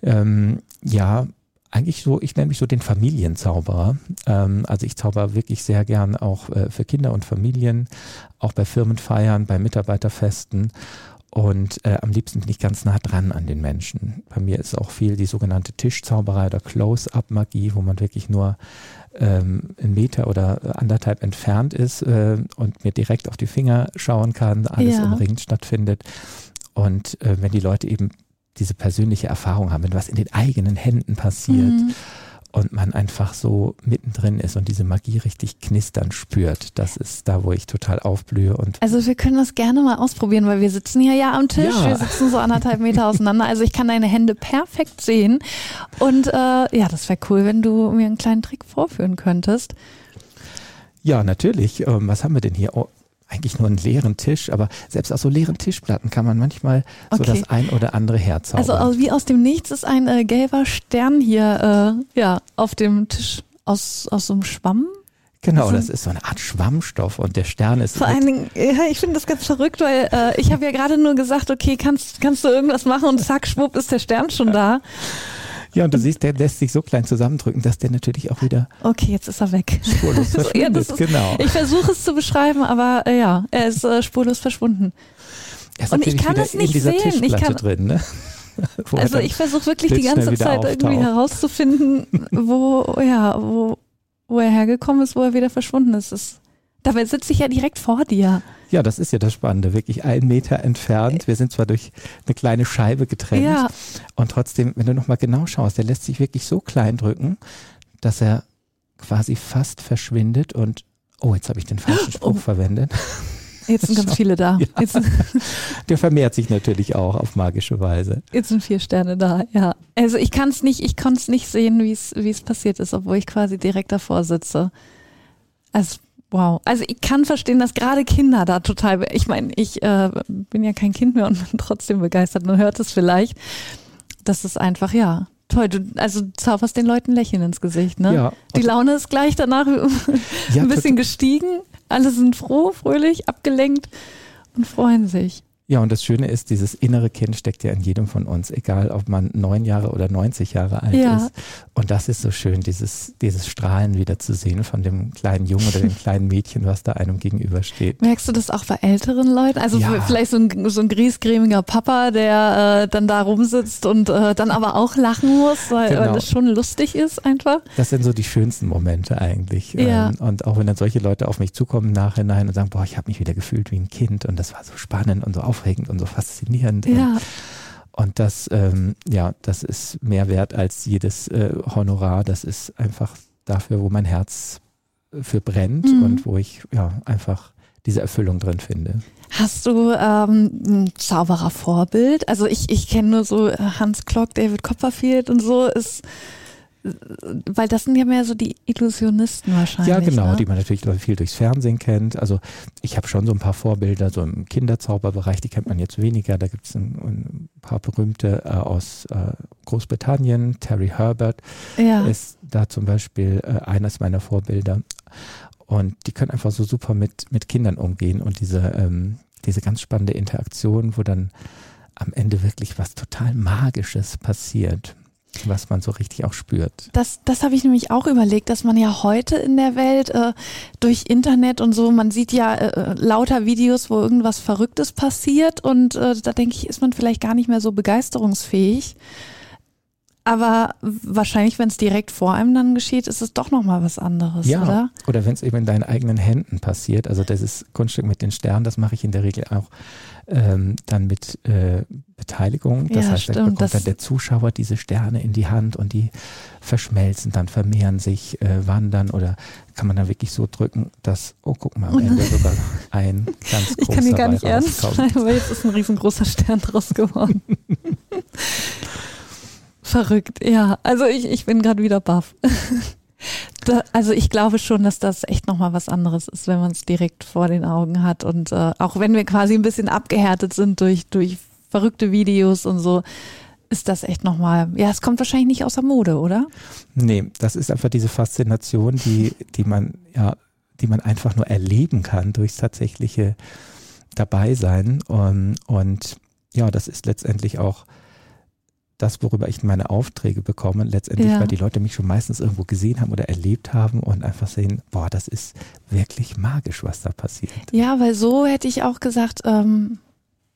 ähm, 0.02 0.60
ja 0.82 1.26
eigentlich 1.70 2.02
so, 2.02 2.20
ich 2.20 2.34
nenne 2.36 2.48
mich 2.48 2.58
so 2.58 2.66
den 2.66 2.80
Familienzauberer. 2.80 3.96
Ähm, 4.26 4.64
also 4.66 4.86
ich 4.86 4.96
zauber 4.96 5.34
wirklich 5.34 5.62
sehr 5.62 5.84
gern 5.84 6.16
auch 6.16 6.50
äh, 6.50 6.70
für 6.70 6.84
Kinder 6.84 7.12
und 7.12 7.24
Familien, 7.24 7.88
auch 8.38 8.52
bei 8.52 8.64
Firmenfeiern, 8.64 9.46
bei 9.46 9.58
Mitarbeiterfesten. 9.58 10.72
Und 11.32 11.84
äh, 11.84 11.96
am 12.02 12.10
liebsten 12.10 12.40
bin 12.40 12.48
ich 12.48 12.58
ganz 12.58 12.84
nah 12.84 12.98
dran 12.98 13.30
an 13.30 13.46
den 13.46 13.60
Menschen. 13.60 14.24
Bei 14.34 14.40
mir 14.40 14.58
ist 14.58 14.76
auch 14.76 14.90
viel 14.90 15.14
die 15.14 15.26
sogenannte 15.26 15.72
Tischzauberei 15.72 16.46
oder 16.46 16.58
Close-up-Magie, 16.58 17.72
wo 17.74 17.82
man 17.82 18.00
wirklich 18.00 18.28
nur 18.28 18.56
ähm, 19.14 19.76
einen 19.80 19.94
Meter 19.94 20.26
oder 20.26 20.76
anderthalb 20.80 21.22
entfernt 21.22 21.72
ist 21.72 22.02
äh, 22.02 22.38
und 22.56 22.82
mir 22.84 22.90
direkt 22.90 23.28
auf 23.28 23.36
die 23.36 23.46
Finger 23.46 23.90
schauen 23.94 24.32
kann, 24.32 24.66
alles 24.66 24.96
Ja. 24.96 25.04
umringend 25.04 25.40
stattfindet. 25.40 26.02
Und 26.74 27.20
äh, 27.22 27.36
wenn 27.40 27.52
die 27.52 27.60
Leute 27.60 27.86
eben 27.88 28.10
diese 28.60 28.74
persönliche 28.74 29.26
Erfahrung 29.26 29.72
haben, 29.72 29.82
wenn 29.82 29.94
was 29.94 30.08
in 30.08 30.14
den 30.16 30.32
eigenen 30.32 30.76
Händen 30.76 31.16
passiert 31.16 31.58
Mhm. 31.72 31.94
und 32.52 32.72
man 32.72 32.92
einfach 32.94 33.32
so 33.34 33.74
mittendrin 33.84 34.38
ist 34.40 34.56
und 34.56 34.68
diese 34.68 34.84
Magie 34.84 35.18
richtig 35.18 35.60
knistern 35.60 36.12
spürt, 36.12 36.78
das 36.78 36.96
ist 36.96 37.26
da, 37.28 37.42
wo 37.44 37.52
ich 37.52 37.66
total 37.66 37.98
aufblühe 38.00 38.56
und 38.56 38.76
Also 38.82 39.04
wir 39.06 39.14
können 39.14 39.36
das 39.36 39.54
gerne 39.54 39.82
mal 39.82 39.96
ausprobieren, 39.96 40.46
weil 40.46 40.60
wir 40.60 40.70
sitzen 40.70 41.00
hier 41.00 41.14
ja 41.14 41.32
am 41.32 41.48
Tisch. 41.48 41.74
Ja. 41.74 41.88
Wir 41.88 41.96
sitzen 41.96 42.30
so 42.30 42.38
anderthalb 42.38 42.80
Meter 42.80 43.06
auseinander. 43.06 43.46
Also 43.46 43.62
ich 43.62 43.72
kann 43.72 43.88
deine 43.88 44.06
Hände 44.06 44.34
perfekt 44.34 45.00
sehen. 45.00 45.38
Und 45.98 46.26
äh, 46.28 46.32
ja, 46.76 46.88
das 46.90 47.08
wäre 47.08 47.18
cool, 47.30 47.44
wenn 47.44 47.62
du 47.62 47.90
mir 47.92 48.06
einen 48.06 48.18
kleinen 48.18 48.42
Trick 48.42 48.64
vorführen 48.64 49.16
könntest. 49.16 49.74
ja, 51.02 51.24
natürlich. 51.24 51.86
Ähm, 51.86 52.08
was 52.08 52.24
haben 52.24 52.34
wir 52.34 52.40
denn 52.40 52.54
hier? 52.54 52.76
Oh, 52.76 52.88
eigentlich 53.30 53.58
nur 53.58 53.68
einen 53.68 53.76
leeren 53.78 54.16
Tisch, 54.16 54.50
aber 54.52 54.68
selbst 54.88 55.12
aus 55.12 55.22
so 55.22 55.28
leeren 55.28 55.56
Tischplatten 55.56 56.10
kann 56.10 56.24
man 56.26 56.36
manchmal 56.36 56.84
so 57.12 57.22
Okay. 57.22 57.40
das 57.40 57.48
ein 57.50 57.68
oder 57.70 57.94
andere 57.94 58.18
herzaubern. 58.18 58.68
Also 58.68 58.72
aus, 58.74 58.98
wie 58.98 59.10
aus 59.10 59.24
dem 59.24 59.42
Nichts 59.42 59.70
ist 59.70 59.84
ein 59.86 60.08
äh, 60.08 60.24
gelber 60.24 60.66
Stern 60.66 61.20
hier 61.20 61.96
äh, 62.14 62.20
ja, 62.20 62.40
auf 62.56 62.74
dem 62.74 63.08
Tisch 63.08 63.42
aus, 63.64 64.08
aus 64.10 64.26
so 64.26 64.32
einem 64.32 64.42
Schwamm. 64.42 64.86
genau, 65.42 65.66
also- 65.66 65.76
das 65.76 65.88
ist 65.88 66.02
so 66.04 66.10
eine 66.10 66.24
Art 66.24 66.40
Schwammstoff 66.40 67.18
und 67.20 67.36
der 67.36 67.44
Stern 67.44 67.80
ist 67.80 67.96
Vor 67.96 68.06
allen 68.08 68.26
Dingen, 68.26 68.50
ja, 68.54 68.84
ich 68.90 68.98
finde 68.98 69.14
das 69.14 69.26
ganz 69.26 69.46
verrückt, 69.46 69.80
weil 69.80 70.08
äh, 70.12 70.40
ich 70.40 70.52
habe 70.52 70.64
ja 70.64 70.72
gerade 70.72 70.98
nur 70.98 71.14
gesagt, 71.14 71.50
okay, 71.50 71.76
kannst, 71.76 72.20
kannst 72.20 72.42
du 72.44 72.48
irgendwas 72.48 72.84
machen 72.84 73.08
und 73.08 73.18
zack, 73.20 73.46
schwupp, 73.46 73.76
ist 73.76 73.92
der 73.92 74.00
Stern 74.00 74.30
schon 74.30 74.52
da. 74.52 74.80
Ja, 75.74 75.84
und 75.84 75.94
du 75.94 75.98
siehst, 75.98 76.22
der 76.22 76.32
lässt 76.34 76.58
sich 76.58 76.72
so 76.72 76.82
klein 76.82 77.04
zusammendrücken, 77.04 77.62
dass 77.62 77.78
der 77.78 77.90
natürlich 77.90 78.30
auch 78.30 78.42
wieder 78.42 78.68
Okay, 78.82 79.12
jetzt 79.12 79.28
ist 79.28 79.40
er 79.40 79.52
weg. 79.52 79.80
spurlos 79.84 80.32
So, 80.32 80.42
ja, 80.54 80.68
genau. 80.68 81.36
Ich 81.38 81.50
versuche 81.50 81.92
es 81.92 82.04
zu 82.04 82.14
beschreiben, 82.14 82.62
aber 82.62 83.02
äh, 83.06 83.18
ja, 83.18 83.44
er 83.50 83.66
ist 83.68 83.84
äh, 83.84 84.02
spurlos 84.02 84.38
verschwunden. 84.38 84.92
Er 85.78 85.84
ist 85.86 85.92
und 85.92 86.06
ich 86.06 86.16
kann 86.16 86.36
es 86.36 86.54
nicht 86.54 86.74
in 86.74 86.80
sehen. 86.82 87.22
Ich 87.24 87.36
kann- 87.36 87.54
drin, 87.56 87.86
ne? 87.86 88.00
Also 88.92 89.18
ich 89.18 89.34
versuche 89.34 89.66
wirklich 89.66 89.92
die 89.92 90.02
ganze 90.02 90.34
Zeit 90.34 90.64
irgendwie 90.64 90.86
auftaucht. 90.96 91.02
herauszufinden, 91.02 92.06
wo, 92.30 92.98
ja, 93.00 93.40
wo, 93.40 93.78
wo 94.28 94.38
er 94.40 94.50
hergekommen 94.50 95.02
ist, 95.02 95.16
wo 95.16 95.22
er 95.22 95.32
wieder 95.32 95.48
verschwunden 95.48 95.94
ist. 95.94 96.12
Das, 96.12 96.40
dabei 96.82 97.04
sitze 97.06 97.32
ich 97.32 97.38
ja 97.38 97.48
direkt 97.48 97.78
vor 97.78 98.04
dir. 98.04 98.42
Ja, 98.70 98.82
das 98.82 98.98
ist 98.98 99.12
ja 99.12 99.18
das 99.18 99.32
Spannende. 99.32 99.72
Wirklich 99.72 100.04
einen 100.04 100.28
Meter 100.28 100.60
entfernt. 100.62 101.26
Wir 101.26 101.36
sind 101.36 101.52
zwar 101.52 101.66
durch 101.66 101.90
eine 102.26 102.34
kleine 102.34 102.64
Scheibe 102.64 103.06
getrennt. 103.06 103.42
Ja, 103.44 103.68
Und 104.16 104.30
trotzdem, 104.30 104.72
wenn 104.76 104.86
du 104.86 104.94
nochmal 104.94 105.16
genau 105.16 105.46
schaust, 105.46 105.76
der 105.78 105.84
lässt 105.84 106.04
sich 106.04 106.20
wirklich 106.20 106.44
so 106.46 106.60
klein 106.60 106.96
drücken, 106.96 107.36
dass 108.00 108.20
er 108.20 108.44
quasi 108.98 109.34
fast 109.36 109.80
verschwindet 109.80 110.52
und, 110.52 110.84
oh, 111.20 111.34
jetzt 111.34 111.48
habe 111.48 111.58
ich 111.58 111.64
den 111.66 111.78
falschen 111.78 112.12
Spruch 112.12 112.30
Oh. 112.36 112.38
verwendet. 112.38 112.92
jetzt 113.66 113.86
sind 113.86 113.96
ganz 113.96 114.14
viele 114.16 114.36
da. 114.36 114.58
Ja. 114.58 114.66
Der 115.88 115.98
vermehrt 115.98 116.34
sich 116.34 116.50
natürlich 116.50 116.94
auch 116.94 117.14
auf 117.16 117.34
magische 117.34 117.80
Weise. 117.80 118.22
jetzt 118.32 118.48
sind 118.50 118.62
vier 118.62 118.78
Sterne 118.78 119.16
da, 119.16 119.42
ja. 119.52 119.74
Also 119.96 120.16
ich 120.18 120.30
kann 120.30 120.48
es 120.50 120.62
nicht, 120.62 120.80
ich 120.80 120.96
konnte 120.96 121.18
es 121.20 121.28
nicht 121.28 121.48
sehen, 121.48 121.80
wie 121.82 121.92
es 121.92 122.12
wie 122.16 122.30
es 122.30 122.42
passiert 122.42 122.78
ist, 122.78 122.94
obwohl 122.94 123.16
ich 123.16 123.26
quasi 123.26 123.58
direkt 123.58 123.90
davor 123.92 124.22
sitze. 124.24 124.70
Also 125.72 125.96
Wow. 126.30 126.60
Also 126.64 126.84
ich 126.86 127.00
kann 127.00 127.24
verstehen, 127.24 127.58
dass 127.58 127.74
gerade 127.74 128.04
Kinder 128.04 128.44
da 128.44 128.60
total, 128.60 129.04
ich 129.12 129.26
meine, 129.26 129.52
ich 129.56 129.82
äh, 129.82 130.10
bin 130.28 130.62
ja 130.62 130.72
kein 130.72 130.92
Kind 130.92 131.14
mehr 131.14 131.26
und 131.26 131.38
bin 131.50 131.58
trotzdem 131.58 132.00
begeistert. 132.00 132.46
Man 132.46 132.56
hört 132.56 132.78
es 132.80 132.92
vielleicht. 132.92 133.36
Das 134.24 134.44
ist 134.44 134.60
einfach, 134.60 134.92
ja, 134.92 135.26
toll. 135.48 135.68
Du, 135.68 135.84
also 135.96 136.20
du 136.20 136.32
zauberst 136.36 136.76
den 136.76 136.86
Leuten 136.86 137.12
Lächeln 137.12 137.42
ins 137.42 137.60
Gesicht, 137.60 138.00
ne? 138.00 138.14
Ja, 138.14 138.32
Die 138.54 138.62
Laune 138.62 138.92
ist 138.92 139.10
gleich 139.10 139.34
danach 139.34 139.66
ja, 140.54 140.62
ein 140.62 140.68
bisschen 140.68 140.96
gestiegen. 140.96 141.60
Alle 141.88 142.10
sind 142.10 142.36
froh, 142.36 142.72
fröhlich, 142.72 143.28
abgelenkt 143.28 143.88
und 144.56 144.66
freuen 144.66 145.08
sich. 145.08 145.42
Ja, 145.70 145.78
und 145.78 145.92
das 145.92 146.02
Schöne 146.02 146.26
ist, 146.26 146.50
dieses 146.50 146.74
innere 146.74 147.10
Kind 147.10 147.36
steckt 147.36 147.62
ja 147.62 147.70
in 147.70 147.80
jedem 147.80 148.08
von 148.08 148.24
uns, 148.26 148.50
egal 148.50 148.90
ob 148.90 149.08
man 149.08 149.30
neun 149.34 149.64
Jahre 149.64 149.90
oder 149.92 150.10
90 150.10 150.52
Jahre 150.52 150.82
alt 150.82 150.94
Ja. 150.96 151.16
ist. 151.18 151.30
Und 151.74 151.92
das 151.92 152.08
ist 152.08 152.22
so 152.22 152.32
schön, 152.32 152.60
dieses, 152.60 153.14
dieses 153.22 153.46
Strahlen 153.46 153.94
wieder 153.96 154.18
zu 154.18 154.34
sehen 154.34 154.64
von 154.64 154.82
dem 154.82 155.12
kleinen 155.12 155.46
Jungen 155.46 155.68
oder 155.68 155.78
dem 155.78 155.94
kleinen 155.94 156.26
Mädchen, 156.26 156.66
was 156.66 156.82
da 156.82 156.94
einem 156.94 157.20
gegenübersteht. 157.20 158.02
Merkst 158.02 158.26
du 158.26 158.32
das 158.32 158.50
auch 158.50 158.64
bei 158.64 158.78
älteren 158.82 159.28
Leuten? 159.32 159.60
Also 159.60 159.78
Ja. 159.78 160.00
vielleicht 160.00 160.32
so 160.32 160.38
ein, 160.38 160.68
so 160.70 160.80
ein 160.80 160.88
griesgrämiger 160.88 161.62
Papa, 161.62 162.10
der 162.10 162.82
äh, 162.82 162.88
dann 162.88 163.06
da 163.06 163.22
rumsitzt 163.22 163.86
und 163.86 164.08
äh, 164.08 164.34
dann 164.34 164.50
aber 164.50 164.74
auch 164.74 164.96
lachen 164.96 165.38
muss, 165.38 165.70
weil, 165.70 165.90
weil 165.90 166.00
Genau. 166.00 166.14
das 166.14 166.28
schon 166.28 166.46
lustig 166.48 166.96
ist 166.96 167.24
einfach. 167.24 167.60
Das 167.76 167.90
sind 167.90 168.02
so 168.02 168.12
die 168.12 168.24
schönsten 168.24 168.66
Momente 168.66 169.20
eigentlich. 169.20 169.74
Ja. 169.74 170.08
Ähm, 170.08 170.16
Und 170.18 170.46
auch 170.46 170.58
wenn 170.58 170.66
dann 170.66 170.74
solche 170.76 170.98
Leute 170.98 171.28
auf 171.28 171.38
mich 171.38 171.52
zukommen 171.52 171.88
im 171.88 171.92
Nachhinein 171.92 172.48
und 172.48 172.54
sagen, 172.54 172.70
boah, 172.70 172.82
ich 172.82 172.96
habe 172.96 173.08
mich 173.08 173.20
wieder 173.20 173.34
gefühlt 173.34 173.70
wie 173.70 173.76
ein 173.76 173.88
Kind 173.88 174.24
und 174.24 174.36
das 174.36 174.52
war 174.52 174.64
so 174.64 174.72
spannend 174.76 175.24
und 175.24 175.34
so 175.36 175.42
aufregend 175.60 175.88
und 175.88 175.98
so 175.98 176.06
faszinierend. 176.06 176.86
Und, 176.86 176.96
Ja, 176.96 177.16
und 177.92 178.18
das, 178.18 178.48
ähm, 178.52 178.94
ja, 179.08 179.34
das 179.42 179.62
ist 179.62 180.02
mehr 180.02 180.28
wert 180.28 180.54
als 180.54 180.84
jedes 180.86 181.28
äh, 181.28 181.52
Honorar. 181.74 182.24
Das 182.24 182.44
ist 182.44 182.78
einfach 182.78 183.16
dafür, 183.44 183.80
wo 183.80 183.90
mein 183.90 184.04
Herz 184.04 184.60
äh, 185.12 185.22
für 185.22 185.40
brennt 185.40 185.86
Mhm. 185.86 186.02
und 186.02 186.26
wo 186.26 186.36
ich 186.38 186.62
ja 186.72 186.92
einfach 187.04 187.52
diese 187.86 188.00
Erfüllung 188.00 188.38
drin 188.38 188.60
finde. 188.60 189.00
Hast 189.32 189.66
du 189.66 189.92
ähm, 189.92 190.50
ein 190.66 190.92
Zauberervorbild? 190.96 192.28
Also 192.28 192.46
ich, 192.46 192.70
ich 192.70 192.88
kenne 192.88 193.08
nur 193.08 193.24
so 193.24 193.48
äh, 193.48 193.56
Hans 193.56 194.04
Klock, 194.04 194.34
David 194.34 194.62
Copperfield 194.62 195.30
und 195.30 195.40
so 195.40 195.66
ist, 195.66 196.02
weil 196.82 197.68
das 197.68 197.84
sind 197.84 197.96
ja 197.96 198.06
mehr 198.06 198.24
so 198.24 198.34
die 198.34 198.56
Illusionisten 198.64 199.52
wahrscheinlich. 199.54 199.94
Ja, 199.94 200.00
genau, 200.00 200.30
ne? 200.30 200.36
die 200.36 200.46
man 200.46 200.56
natürlich 200.56 200.82
viel 201.00 201.16
durchs 201.16 201.34
Fernsehen 201.34 201.78
kennt. 201.78 202.18
Also 202.18 202.40
ich 202.80 202.96
habe 202.96 203.06
schon 203.06 203.26
so 203.26 203.32
ein 203.32 203.38
paar 203.38 203.52
Vorbilder, 203.52 204.08
so 204.10 204.22
im 204.22 204.46
Kinderzauberbereich, 204.46 205.40
die 205.42 205.50
kennt 205.50 205.68
man 205.68 205.78
jetzt 205.78 206.00
weniger. 206.00 206.38
Da 206.38 206.48
gibt 206.48 206.66
es 206.66 206.74
ein, 206.74 206.96
ein 207.02 207.48
paar 207.60 207.80
berühmte 207.80 208.42
äh, 208.46 208.48
aus 208.48 209.04
äh, 209.06 209.32
Großbritannien. 209.66 210.58
Terry 210.60 210.88
Herbert 210.88 211.42
ja. 211.76 212.06
ist 212.06 212.38
da 212.42 212.68
zum 212.68 212.86
Beispiel 212.86 213.42
äh, 213.44 213.60
eines 213.68 214.00
meiner 214.00 214.20
Vorbilder. 214.20 214.80
Und 215.66 215.96
die 216.06 216.12
können 216.12 216.30
einfach 216.30 216.50
so 216.50 216.64
super 216.64 216.94
mit, 216.94 217.26
mit 217.30 217.48
Kindern 217.48 217.76
umgehen 217.76 218.22
und 218.22 218.40
diese, 218.40 218.72
ähm, 218.76 219.18
diese 219.44 219.60
ganz 219.60 219.82
spannende 219.82 220.14
Interaktion, 220.14 220.96
wo 220.96 221.02
dann 221.02 221.30
am 221.94 222.12
Ende 222.14 222.42
wirklich 222.42 222.78
was 222.78 222.94
total 222.94 223.34
Magisches 223.34 224.16
passiert 224.16 224.96
was 225.44 225.70
man 225.70 225.80
so 225.80 225.90
richtig 225.92 226.24
auch 226.24 226.32
spürt. 226.32 226.72
Das, 226.92 227.20
das 227.24 227.42
habe 227.42 227.54
ich 227.54 227.64
nämlich 227.64 227.90
auch 227.90 228.06
überlegt, 228.06 228.48
dass 228.48 228.64
man 228.64 228.76
ja 228.76 229.02
heute 229.02 229.36
in 229.36 229.56
der 229.56 229.76
Welt 229.76 230.10
äh, 230.10 230.32
durch 230.80 231.04
Internet 231.08 231.60
und 231.60 231.72
so, 231.72 231.90
man 231.90 232.10
sieht 232.10 232.32
ja 232.32 232.54
äh, 232.54 232.94
lauter 232.94 233.46
Videos, 233.46 233.90
wo 233.90 234.00
irgendwas 234.00 234.38
Verrücktes 234.38 234.92
passiert 234.92 235.62
und 235.64 235.94
äh, 235.94 236.14
da 236.20 236.32
denke 236.32 236.56
ich, 236.56 236.68
ist 236.68 236.80
man 236.80 236.92
vielleicht 236.92 237.20
gar 237.20 237.34
nicht 237.34 237.48
mehr 237.48 237.60
so 237.60 237.72
begeisterungsfähig. 237.72 238.96
Aber 240.24 240.74
wahrscheinlich, 240.82 241.58
wenn 241.58 241.68
es 241.68 241.76
direkt 241.78 242.10
vor 242.10 242.34
einem 242.34 242.54
dann 242.54 242.74
geschieht, 242.74 243.06
ist 243.08 243.22
es 243.22 243.32
doch 243.32 243.50
nochmal 243.50 243.82
was 243.82 243.98
anderes, 243.98 244.46
ja, 244.46 244.62
oder? 244.62 244.90
Oder 245.06 245.24
wenn 245.24 245.32
es 245.32 245.42
eben 245.42 245.56
in 245.56 245.66
deinen 245.66 245.82
eigenen 245.82 246.18
Händen 246.18 246.60
passiert. 246.60 247.08
Also 247.08 247.24
dieses 247.24 247.64
Kunststück 247.72 248.04
mit 248.04 248.20
den 248.22 248.30
Sternen, 248.30 248.62
das 248.64 248.76
mache 248.76 248.94
ich 248.94 249.02
in 249.02 249.12
der 249.12 249.22
Regel 249.24 249.44
auch 249.50 249.70
ähm, 250.26 250.76
dann 250.86 251.06
mit 251.08 251.38
äh, 251.48 251.84
Beteiligung. 252.16 252.86
Das 252.88 253.06
Ja, 253.06 253.10
heißt, 253.12 253.28
dann 253.30 253.34
stimmt, 253.34 253.36
bekommt 253.46 253.60
das- 253.62 253.70
dann 253.72 253.84
der 253.84 253.98
Zuschauer 253.98 254.52
diese 254.52 254.76
Sterne 254.76 255.22
in 255.22 255.32
die 255.32 255.46
Hand 255.48 255.74
und 255.76 255.92
die 255.94 256.10
verschmelzen, 256.60 257.32
dann 257.32 257.48
vermehren 257.48 257.98
sich, 257.98 258.40
äh, 258.42 258.66
wandern 258.66 259.10
oder 259.10 259.36
kann 259.74 259.86
man 259.88 259.96
dann 259.96 260.06
wirklich 260.08 260.30
so 260.32 260.46
drücken, 260.48 260.90
dass, 261.02 261.34
oh 261.42 261.54
guck 261.58 261.76
mal, 261.78 261.88
am 261.88 261.98
Ende 262.06 262.22
sogar 262.24 262.52
ein 262.90 263.26
ganz 263.50 263.70
Ich 263.70 263.76
großer 263.78 263.94
kann 263.94 264.06
ihn 264.06 264.14
gar 264.16 264.28
nicht 264.28 264.44
ernst 264.44 264.82
nehmen, 264.98 265.14
weil 265.24 265.34
jetzt 265.36 265.50
ist 265.50 265.64
ein 265.64 265.70
riesengroßer 265.70 266.26
Stern 266.26 266.60
draus 266.60 266.90
geworden. 266.90 267.40
Verrückt, 269.90 270.44
ja. 270.44 270.78
Also 270.82 271.04
ich, 271.04 271.24
ich 271.24 271.46
bin 271.46 271.62
gerade 271.62 271.82
wieder 271.82 272.00
baff. 272.00 272.34
Da, 273.66 273.82
also 273.92 274.12
ich 274.12 274.30
glaube 274.30 274.58
schon, 274.58 274.82
dass 274.82 274.98
das 274.98 275.24
echt 275.24 275.46
nochmal 275.46 275.74
was 275.74 275.90
anderes 275.90 276.26
ist, 276.28 276.48
wenn 276.48 276.58
man 276.58 276.70
es 276.70 276.86
direkt 276.86 277.22
vor 277.22 277.48
den 277.48 277.66
Augen 277.66 278.02
hat. 278.02 278.24
Und 278.24 278.50
äh, 278.52 278.72
auch 278.78 278.98
wenn 278.98 279.12
wir 279.12 279.26
quasi 279.26 279.52
ein 279.52 279.60
bisschen 279.60 279.90
abgehärtet 279.90 280.54
sind 280.54 280.80
durch, 280.80 281.06
durch 281.08 281.36
verrückte 281.68 282.12
Videos 282.12 282.64
und 282.64 282.78
so, 282.78 283.02
ist 283.68 283.88
das 283.88 284.02
echt 284.02 284.24
nochmal, 284.24 284.70
ja, 284.74 284.88
es 284.88 285.02
kommt 285.02 285.20
wahrscheinlich 285.20 285.48
nicht 285.48 285.64
aus 285.64 285.74
der 285.74 285.84
Mode, 285.84 286.18
oder? 286.18 286.46
Nee, 286.94 287.30
das 287.38 287.54
ist 287.54 287.70
einfach 287.70 287.90
diese 287.90 288.08
Faszination, 288.08 288.96
die, 288.96 289.34
die 289.54 289.64
man, 289.64 289.98
ja, 290.16 290.36
die 290.80 290.86
man 290.86 291.00
einfach 291.00 291.36
nur 291.36 291.46
erleben 291.46 292.02
kann 292.02 292.32
durchs 292.32 292.56
tatsächliche 292.56 293.36
Dabeisein. 294.14 295.02
Und, 295.06 295.56
und 295.66 296.16
ja, 296.54 296.70
das 296.70 296.88
ist 296.88 297.04
letztendlich 297.04 297.58
auch 297.58 297.84
das, 299.02 299.22
worüber 299.22 299.48
ich 299.48 299.62
meine 299.62 299.90
Aufträge 299.90 300.42
bekomme, 300.42 300.84
letztendlich, 300.84 301.28
Ja. 301.30 301.40
weil 301.40 301.46
die 301.48 301.56
Leute 301.56 301.80
mich 301.80 301.94
schon 301.94 302.06
meistens 302.06 302.40
irgendwo 302.40 302.64
gesehen 302.64 303.00
haben 303.00 303.10
oder 303.12 303.28
erlebt 303.28 303.72
haben 303.72 304.00
und 304.00 304.22
einfach 304.24 304.46
sehen, 304.46 304.82
boah, 304.90 305.08
das 305.10 305.28
ist 305.28 305.56
wirklich 305.90 306.36
magisch, 306.36 306.84
was 306.84 307.02
da 307.02 307.10
passiert. 307.10 307.52
Ja, 307.72 307.98
weil 308.00 308.14
so 308.14 308.46
hätte 308.46 308.68
ich 308.68 308.82
auch 308.82 309.00
gesagt, 309.00 309.40
ähm, 309.44 309.98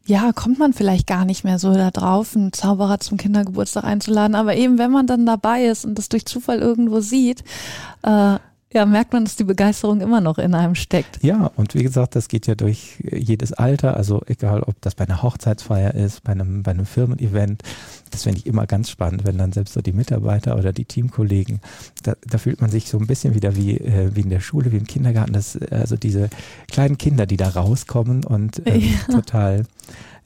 ja, 0.06 0.32
kommt 0.32 0.58
man 0.58 0.74
vielleicht 0.74 1.06
gar 1.06 1.24
nicht 1.24 1.44
mehr 1.44 1.58
so 1.58 1.72
da 1.72 1.90
drauf, 1.90 2.36
einen 2.36 2.52
Zauberer 2.52 3.00
zum 3.00 3.16
Kindergeburtstag 3.16 3.84
einzuladen. 3.84 4.34
Aber 4.34 4.54
eben, 4.54 4.76
wenn 4.76 4.90
man 4.90 5.06
dann 5.06 5.24
dabei 5.24 5.64
ist 5.64 5.86
und 5.86 5.96
das 5.96 6.10
durch 6.10 6.26
Zufall 6.26 6.58
irgendwo 6.58 7.00
sieht, 7.00 7.42
äh, 8.02 8.36
ja, 8.74 8.84
merkt 8.84 9.12
man, 9.12 9.24
dass 9.24 9.36
die 9.36 9.44
Begeisterung 9.44 10.00
immer 10.00 10.20
noch 10.20 10.38
in 10.38 10.54
einem 10.54 10.74
steckt. 10.74 11.22
Ja, 11.22 11.50
und 11.56 11.74
wie 11.74 11.82
gesagt, 11.84 12.16
das 12.16 12.28
geht 12.28 12.46
ja 12.46 12.54
durch 12.56 12.98
jedes 13.10 13.52
Alter, 13.52 13.96
also 13.96 14.22
egal, 14.26 14.62
ob 14.64 14.80
das 14.82 14.94
bei 14.96 15.04
einer 15.04 15.22
Hochzeitsfeier 15.22 15.94
ist, 15.94 16.24
bei 16.24 16.32
einem, 16.32 16.62
bei 16.64 16.72
einem 16.72 16.84
Firmen-Event, 16.84 17.62
das 18.10 18.24
finde 18.24 18.38
ich 18.40 18.46
immer 18.46 18.66
ganz 18.66 18.90
spannend, 18.90 19.24
wenn 19.24 19.38
dann 19.38 19.52
selbst 19.52 19.74
so 19.74 19.80
die 19.80 19.92
Mitarbeiter 19.92 20.56
oder 20.56 20.72
die 20.72 20.84
Teamkollegen, 20.84 21.60
da, 22.02 22.14
da 22.26 22.38
fühlt 22.38 22.60
man 22.60 22.70
sich 22.70 22.88
so 22.88 22.98
ein 22.98 23.06
bisschen 23.06 23.34
wieder 23.34 23.56
wie, 23.56 23.76
äh, 23.78 24.10
wie 24.14 24.20
in 24.22 24.30
der 24.30 24.40
Schule, 24.40 24.72
wie 24.72 24.76
im 24.76 24.86
Kindergarten, 24.86 25.32
das, 25.32 25.56
also 25.70 25.96
diese 25.96 26.28
kleinen 26.70 26.98
Kinder, 26.98 27.26
die 27.26 27.36
da 27.36 27.48
rauskommen 27.48 28.24
und 28.24 28.60
ähm, 28.66 28.82
Ja. 29.08 29.14
total 29.14 29.64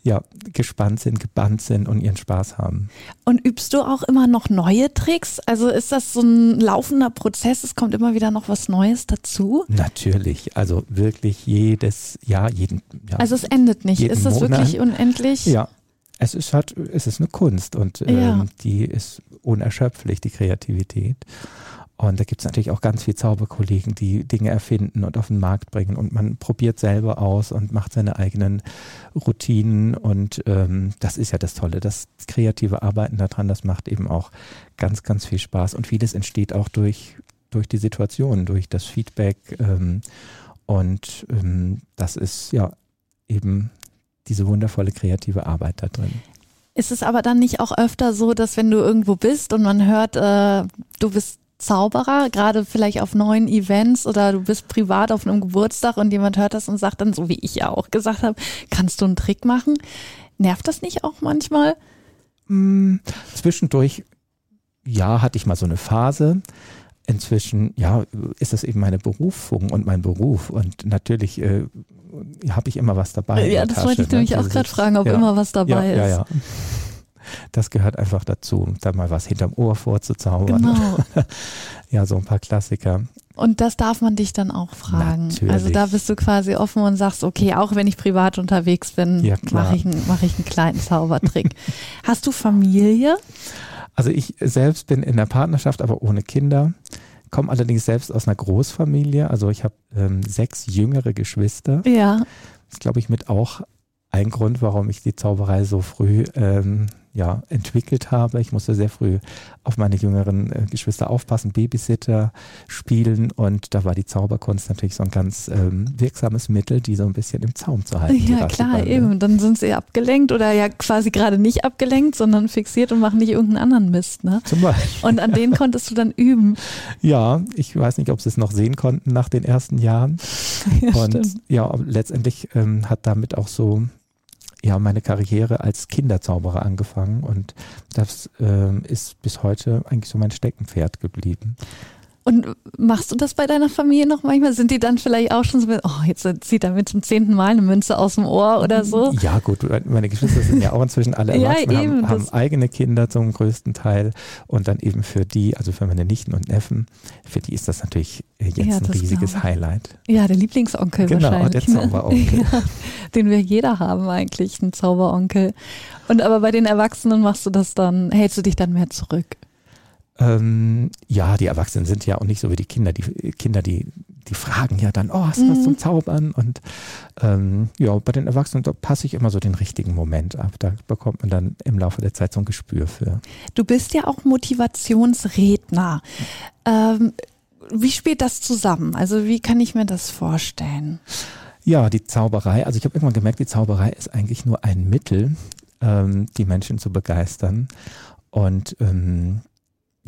ja, 0.02 0.22
gespannt 0.52 1.00
sind, 1.00 1.20
gebannt 1.20 1.60
sind 1.60 1.88
und 1.88 2.00
ihren 2.00 2.16
Spaß 2.16 2.56
haben. 2.58 2.88
Und 3.24 3.44
übst 3.44 3.74
du 3.74 3.80
auch 3.82 4.02
immer 4.04 4.26
noch 4.26 4.48
neue 4.48 4.92
Tricks? 4.94 5.38
Also 5.40 5.68
ist 5.68 5.92
das 5.92 6.12
so 6.12 6.20
ein 6.20 6.60
laufender 6.60 7.10
Prozess? 7.10 7.64
Es 7.64 7.74
kommt 7.74 7.94
immer 7.94 8.14
wieder 8.14 8.30
noch 8.30 8.48
was 8.48 8.68
Neues 8.68 9.06
dazu? 9.06 9.64
Natürlich, 9.68 10.56
also 10.56 10.84
wirklich 10.88 11.46
jedes 11.46 12.18
Jahr, 12.24 12.50
jeden 12.50 12.82
ja, 13.10 13.18
Also 13.18 13.34
es 13.34 13.44
endet 13.44 13.84
nicht. 13.84 14.00
Ist 14.02 14.24
das 14.24 14.34
Monat. 14.40 14.60
wirklich 14.60 14.80
unendlich? 14.80 15.44
Ja, 15.46 15.68
es 16.18 16.34
ist 16.34 16.52
halt, 16.52 16.76
es 16.76 17.06
ist 17.06 17.20
eine 17.20 17.28
Kunst 17.28 17.76
und 17.76 18.00
Ja. 18.00 18.06
ähm, 18.08 18.48
die 18.62 18.84
ist 18.84 19.22
unerschöpflich, 19.42 20.20
die 20.20 20.30
Kreativität. 20.30 21.16
Und 22.00 22.20
da 22.20 22.24
gibt 22.24 22.40
es 22.40 22.44
natürlich 22.44 22.70
auch 22.70 22.80
ganz 22.80 23.02
viele 23.02 23.16
Zauberkollegen, 23.16 23.96
die 23.96 24.22
Dinge 24.22 24.50
erfinden 24.50 25.02
und 25.02 25.18
auf 25.18 25.26
den 25.26 25.40
Markt 25.40 25.72
bringen. 25.72 25.96
Und 25.96 26.12
man 26.12 26.36
probiert 26.36 26.78
selber 26.78 27.18
aus 27.18 27.50
und 27.50 27.72
macht 27.72 27.92
seine 27.92 28.16
eigenen 28.20 28.62
Routinen. 29.16 29.96
Und 29.96 30.40
ähm, 30.46 30.92
das 31.00 31.18
ist 31.18 31.32
ja 31.32 31.38
das 31.38 31.54
Tolle. 31.54 31.80
Das 31.80 32.06
kreative 32.28 32.82
Arbeiten 32.84 33.16
daran, 33.16 33.48
das 33.48 33.64
macht 33.64 33.88
eben 33.88 34.06
auch 34.06 34.30
ganz, 34.76 35.02
ganz 35.02 35.26
viel 35.26 35.40
Spaß. 35.40 35.74
Und 35.74 35.88
vieles 35.88 36.14
entsteht 36.14 36.52
auch 36.52 36.68
durch, 36.68 37.16
durch 37.50 37.66
die 37.66 37.78
Situation, 37.78 38.46
durch 38.46 38.68
das 38.68 38.84
Feedback. 38.84 39.56
Ähm, 39.58 40.02
und 40.66 41.26
ähm, 41.30 41.78
das 41.96 42.14
ist 42.14 42.52
ja 42.52 42.74
eben 43.26 43.70
diese 44.28 44.46
wundervolle 44.46 44.92
kreative 44.92 45.46
Arbeit 45.46 45.82
da 45.82 45.88
drin. 45.88 46.12
Ist 46.74 46.92
es 46.92 47.02
aber 47.02 47.22
dann 47.22 47.40
nicht 47.40 47.58
auch 47.58 47.76
öfter 47.76 48.12
so, 48.12 48.34
dass 48.34 48.56
wenn 48.56 48.70
du 48.70 48.78
irgendwo 48.78 49.16
bist 49.16 49.52
und 49.52 49.62
man 49.62 49.84
hört, 49.84 50.14
äh, 50.14 50.68
du 51.00 51.10
bist 51.10 51.40
Zauberer, 51.58 52.30
gerade 52.30 52.64
vielleicht 52.64 53.00
auf 53.02 53.14
neuen 53.14 53.48
Events 53.48 54.06
oder 54.06 54.32
du 54.32 54.40
bist 54.42 54.68
privat 54.68 55.10
auf 55.10 55.26
einem 55.26 55.40
Geburtstag 55.40 55.96
und 55.96 56.12
jemand 56.12 56.36
hört 56.36 56.54
das 56.54 56.68
und 56.68 56.78
sagt 56.78 57.00
dann, 57.00 57.12
so 57.12 57.28
wie 57.28 57.38
ich 57.40 57.56
ja 57.56 57.68
auch 57.68 57.90
gesagt 57.90 58.22
habe, 58.22 58.40
kannst 58.70 59.00
du 59.00 59.06
einen 59.06 59.16
Trick 59.16 59.44
machen? 59.44 59.74
Nervt 60.38 60.68
das 60.68 60.82
nicht 60.82 61.02
auch 61.02 61.20
manchmal? 61.20 61.76
Mm, 62.46 62.96
Zwischendurch, 63.34 64.04
ja, 64.86 65.20
hatte 65.20 65.36
ich 65.36 65.46
mal 65.46 65.56
so 65.56 65.66
eine 65.66 65.76
Phase. 65.76 66.42
Inzwischen, 67.08 67.72
ja, 67.76 68.04
ist 68.38 68.52
das 68.52 68.62
eben 68.64 68.80
meine 68.80 68.98
Berufung 68.98 69.70
und 69.72 69.84
mein 69.84 70.02
Beruf. 70.02 70.50
Und 70.50 70.84
natürlich 70.84 71.40
äh, 71.40 71.64
habe 72.50 72.68
ich 72.68 72.76
immer 72.76 72.96
was 72.96 73.14
dabei. 73.14 73.50
ja, 73.50 73.66
das 73.66 73.84
wollte 73.84 74.02
ich 74.02 74.08
Tasche, 74.08 74.16
ne? 74.16 74.22
nämlich 74.22 74.36
auch 74.36 74.42
Das 74.42 74.52
gerade 74.52 74.68
fragen, 74.68 74.96
ob 74.96 75.06
ja, 75.06 75.14
immer 75.14 75.34
was 75.34 75.52
dabei 75.52 75.86
ja, 75.86 75.92
ist. 75.92 75.98
Ja, 75.98 76.08
ja. 76.08 76.24
Das 77.52 77.70
gehört 77.70 77.98
einfach 77.98 78.24
dazu, 78.24 78.74
da 78.80 78.92
mal 78.92 79.10
was 79.10 79.26
hinterm 79.26 79.52
Ohr 79.56 79.74
vorzuzaubern. 79.74 80.62
Genau. 80.62 80.98
Ja, 81.90 82.04
so 82.04 82.16
ein 82.16 82.24
paar 82.24 82.38
Klassiker. 82.38 83.04
Und 83.34 83.62
das 83.62 83.76
darf 83.78 84.02
man 84.02 84.14
dich 84.14 84.34
dann 84.34 84.50
auch 84.50 84.74
fragen. 84.74 85.28
Natürlich. 85.28 85.54
Also 85.54 85.70
da 85.70 85.86
bist 85.86 86.06
du 86.10 86.16
quasi 86.16 86.54
offen 86.54 86.82
und 86.82 86.96
sagst, 86.96 87.24
okay, 87.24 87.54
auch 87.54 87.74
wenn 87.74 87.86
ich 87.86 87.96
privat 87.96 88.36
unterwegs 88.38 88.92
bin, 88.92 89.24
Ja, 89.24 89.36
mache 89.52 89.74
ich, 89.76 89.86
einen- 89.86 90.02
mach 90.06 90.22
ich 90.22 90.34
einen 90.36 90.44
kleinen 90.44 90.78
Zaubertrick. 90.78 91.54
Hast 92.04 92.26
du 92.26 92.32
Familie? 92.32 93.16
Also 93.94 94.10
ich 94.10 94.34
selbst 94.40 94.86
bin 94.86 95.02
in 95.02 95.16
der 95.16 95.24
Partnerschaft, 95.26 95.80
aber 95.80 96.02
ohne 96.02 96.22
Kinder. 96.22 96.72
Komme 97.30 97.50
allerdings 97.50 97.84
selbst 97.86 98.12
aus 98.12 98.26
einer 98.28 98.34
Großfamilie. 98.36 99.30
Also 99.30 99.48
ich 99.50 99.64
habe 99.64 99.74
ähm, 99.96 100.22
sechs 100.22 100.66
jüngere 100.66 101.12
Geschwister. 101.14 101.82
Ja. 101.86 102.18
Das 102.18 102.26
ist, 102.74 102.80
glaube 102.80 102.98
ich, 102.98 103.08
mit 103.08 103.30
auch 103.30 103.62
ein 104.10 104.28
Grund, 104.30 104.60
warum 104.62 104.90
ich 104.90 105.02
die 105.02 105.16
Zauberei 105.16 105.64
so 105.64 105.80
früh 105.80 106.24
ähm, 106.34 106.86
ja, 107.14 107.42
entwickelt 107.48 108.10
habe. 108.10 108.40
Ich 108.40 108.52
musste 108.52 108.74
sehr 108.74 108.88
früh 108.88 109.18
auf 109.64 109.76
meine 109.76 109.96
jüngeren 109.96 110.52
äh, 110.52 110.66
Geschwister 110.70 111.10
aufpassen, 111.10 111.52
Babysitter 111.52 112.32
spielen 112.68 113.30
und 113.32 113.74
da 113.74 113.84
war 113.84 113.94
die 113.94 114.04
Zauberkunst 114.04 114.68
natürlich 114.68 114.94
so 114.94 115.02
ein 115.02 115.10
ganz 115.10 115.48
ähm, 115.48 115.86
wirksames 115.98 116.48
Mittel, 116.48 116.80
die 116.80 116.96
so 116.96 117.04
ein 117.04 117.12
bisschen 117.12 117.42
im 117.42 117.54
Zaum 117.54 117.84
zu 117.84 118.00
halten. 118.00 118.26
Ja, 118.26 118.46
klar, 118.46 118.86
eben. 118.86 119.18
Dann 119.18 119.38
sind 119.38 119.58
sie 119.58 119.72
abgelenkt 119.72 120.32
oder 120.32 120.52
ja 120.52 120.68
quasi 120.68 121.10
gerade 121.10 121.38
nicht 121.38 121.64
abgelenkt, 121.64 122.14
sondern 122.14 122.48
fixiert 122.48 122.92
und 122.92 123.00
machen 123.00 123.18
nicht 123.18 123.30
irgendeinen 123.30 123.62
anderen 123.62 123.90
Mist. 123.90 124.24
Ne? 124.24 124.40
Zum 124.44 124.60
Beispiel. 124.60 125.08
Und 125.08 125.20
an 125.20 125.32
denen 125.32 125.54
konntest 125.54 125.90
du 125.90 125.94
dann 125.94 126.12
üben. 126.12 126.56
Ja, 127.00 127.42
ich 127.54 127.76
weiß 127.76 127.98
nicht, 127.98 128.10
ob 128.10 128.20
sie 128.20 128.28
es 128.28 128.36
noch 128.36 128.52
sehen 128.52 128.76
konnten 128.76 129.12
nach 129.12 129.28
den 129.28 129.44
ersten 129.44 129.78
Jahren. 129.78 130.18
Ja, 130.80 130.94
und 131.02 131.10
stimmt. 131.10 131.42
ja, 131.48 131.74
letztendlich 131.86 132.48
ähm, 132.54 132.88
hat 132.90 133.00
damit 133.02 133.36
auch 133.36 133.48
so 133.48 133.84
ja 134.64 134.78
meine 134.78 135.00
Karriere 135.00 135.60
als 135.60 135.88
Kinderzauberer 135.88 136.64
angefangen 136.64 137.22
und 137.22 137.54
das 137.94 138.30
ähm, 138.40 138.82
ist 138.86 139.20
bis 139.22 139.42
heute 139.42 139.82
eigentlich 139.86 140.10
so 140.10 140.18
mein 140.18 140.30
Steckenpferd 140.30 141.00
geblieben. 141.00 141.56
Und 142.28 142.46
machst 142.76 143.10
du 143.10 143.16
das 143.16 143.32
bei 143.32 143.46
deiner 143.46 143.70
Familie 143.70 144.06
noch 144.06 144.22
manchmal? 144.22 144.52
Sind 144.52 144.70
die 144.70 144.78
dann 144.78 144.98
vielleicht 144.98 145.32
auch 145.32 145.44
schon 145.44 145.62
so, 145.62 145.68
oh, 145.82 146.04
jetzt 146.06 146.28
zieht 146.42 146.62
er 146.62 146.72
mir 146.72 146.84
zum 146.84 147.02
zehnten 147.02 147.32
Mal 147.32 147.52
eine 147.52 147.62
Münze 147.62 147.96
aus 147.96 148.16
dem 148.16 148.26
Ohr 148.26 148.60
oder 148.62 148.84
so? 148.84 149.12
Ja 149.22 149.38
gut, 149.38 149.60
meine 149.86 150.10
Geschwister 150.10 150.42
sind 150.42 150.62
ja 150.62 150.72
auch 150.72 150.82
inzwischen 150.82 151.14
alle 151.14 151.34
Ja, 151.38 151.52
erwachsen, 151.52 151.70
eben, 151.70 152.02
haben, 152.06 152.08
haben 152.08 152.28
eigene 152.28 152.68
Kinder 152.68 153.08
zum 153.08 153.32
größten 153.32 153.72
Teil 153.72 154.10
und 154.46 154.68
dann 154.68 154.78
eben 154.80 155.02
für 155.04 155.24
die, 155.24 155.56
also 155.56 155.72
für 155.72 155.86
meine 155.86 156.04
Nichten 156.04 156.34
und 156.34 156.48
Neffen, 156.48 156.84
für 157.24 157.40
die 157.40 157.54
ist 157.54 157.66
das 157.66 157.82
natürlich 157.82 158.22
jetzt 158.38 158.58
Ja, 158.58 158.76
ein 158.76 158.84
riesiges. 158.84 159.42
Highlight. 159.42 159.88
Ja, 160.06 160.26
der 160.26 160.36
Lieblingsonkel 160.36 161.06
Genau, 161.06 161.30
wahrscheinlich. 161.30 161.64
der 161.64 161.74
ne? 161.74 161.80
Zauberonkel. 161.80 162.38
Ja, 162.52 162.62
den 163.14 163.30
wir 163.30 163.40
jeder 163.40 163.78
haben 163.78 164.06
eigentlich, 164.06 164.60
einen 164.60 164.74
Zauberonkel. 164.74 165.54
Und 166.08 166.20
aber 166.20 166.40
bei 166.40 166.50
den 166.50 166.66
Erwachsenen 166.66 167.22
machst 167.22 167.46
du 167.46 167.50
das 167.50 167.72
dann, 167.72 168.10
hältst 168.10 168.36
du 168.36 168.42
dich 168.42 168.54
dann 168.54 168.74
mehr 168.74 168.90
zurück? 168.90 169.24
Ähm, 170.18 170.90
ja, 171.06 171.36
die 171.36 171.46
Erwachsenen 171.46 171.86
sind 171.86 172.04
ja 172.04 172.18
auch 172.18 172.24
nicht 172.24 172.40
so 172.40 172.50
wie 172.50 172.56
die 172.56 172.64
Kinder. 172.64 172.92
Die 172.92 173.02
Kinder, 173.32 173.62
die, 173.62 173.86
die 174.28 174.34
fragen 174.34 174.78
ja 174.78 174.90
dann, 174.90 175.10
oh, 175.10 175.26
hast 175.26 175.38
du 175.38 175.44
mhm. 175.44 175.50
was 175.50 175.62
zum 175.62 175.78
Zaubern? 175.78 176.32
Und 176.32 176.60
ähm, 177.20 177.70
ja, 177.78 177.96
bei 177.98 178.12
den 178.12 178.26
Erwachsenen, 178.26 178.64
da 178.64 178.72
passe 178.72 179.06
ich 179.06 179.14
immer 179.14 179.30
so 179.30 179.38
den 179.38 179.54
richtigen 179.54 179.94
Moment 179.94 180.36
ab. 180.36 180.54
Da 180.58 180.74
bekommt 180.86 181.22
man 181.22 181.30
dann 181.30 181.56
im 181.64 181.78
Laufe 181.78 182.00
der 182.00 182.14
Zeit 182.14 182.32
so 182.32 182.40
ein 182.40 182.44
Gespür 182.44 182.86
für. 182.86 183.20
Du 183.54 183.64
bist 183.64 183.94
ja 183.94 184.06
auch 184.06 184.24
Motivationsredner. 184.24 186.02
Ähm, 186.64 187.12
wie 187.70 187.92
spielt 187.92 188.20
das 188.20 188.40
zusammen? 188.40 188.94
Also 188.94 189.24
wie 189.24 189.40
kann 189.40 189.60
ich 189.60 189.74
mir 189.74 189.86
das 189.86 190.10
vorstellen? 190.10 191.00
Ja, 191.64 191.90
die 191.90 192.04
Zauberei. 192.04 192.66
Also 192.66 192.78
ich 192.78 192.84
habe 192.84 192.96
irgendwann 192.96 193.14
gemerkt, 193.14 193.38
die 193.38 193.46
Zauberei 193.46 193.90
ist 193.90 194.12
eigentlich 194.12 194.46
nur 194.46 194.64
ein 194.64 194.88
Mittel, 194.88 195.36
ähm, 195.80 196.26
die 196.36 196.44
Menschen 196.44 196.78
zu 196.78 196.90
begeistern. 196.90 197.68
Und 198.30 198.76
ähm, 198.80 199.42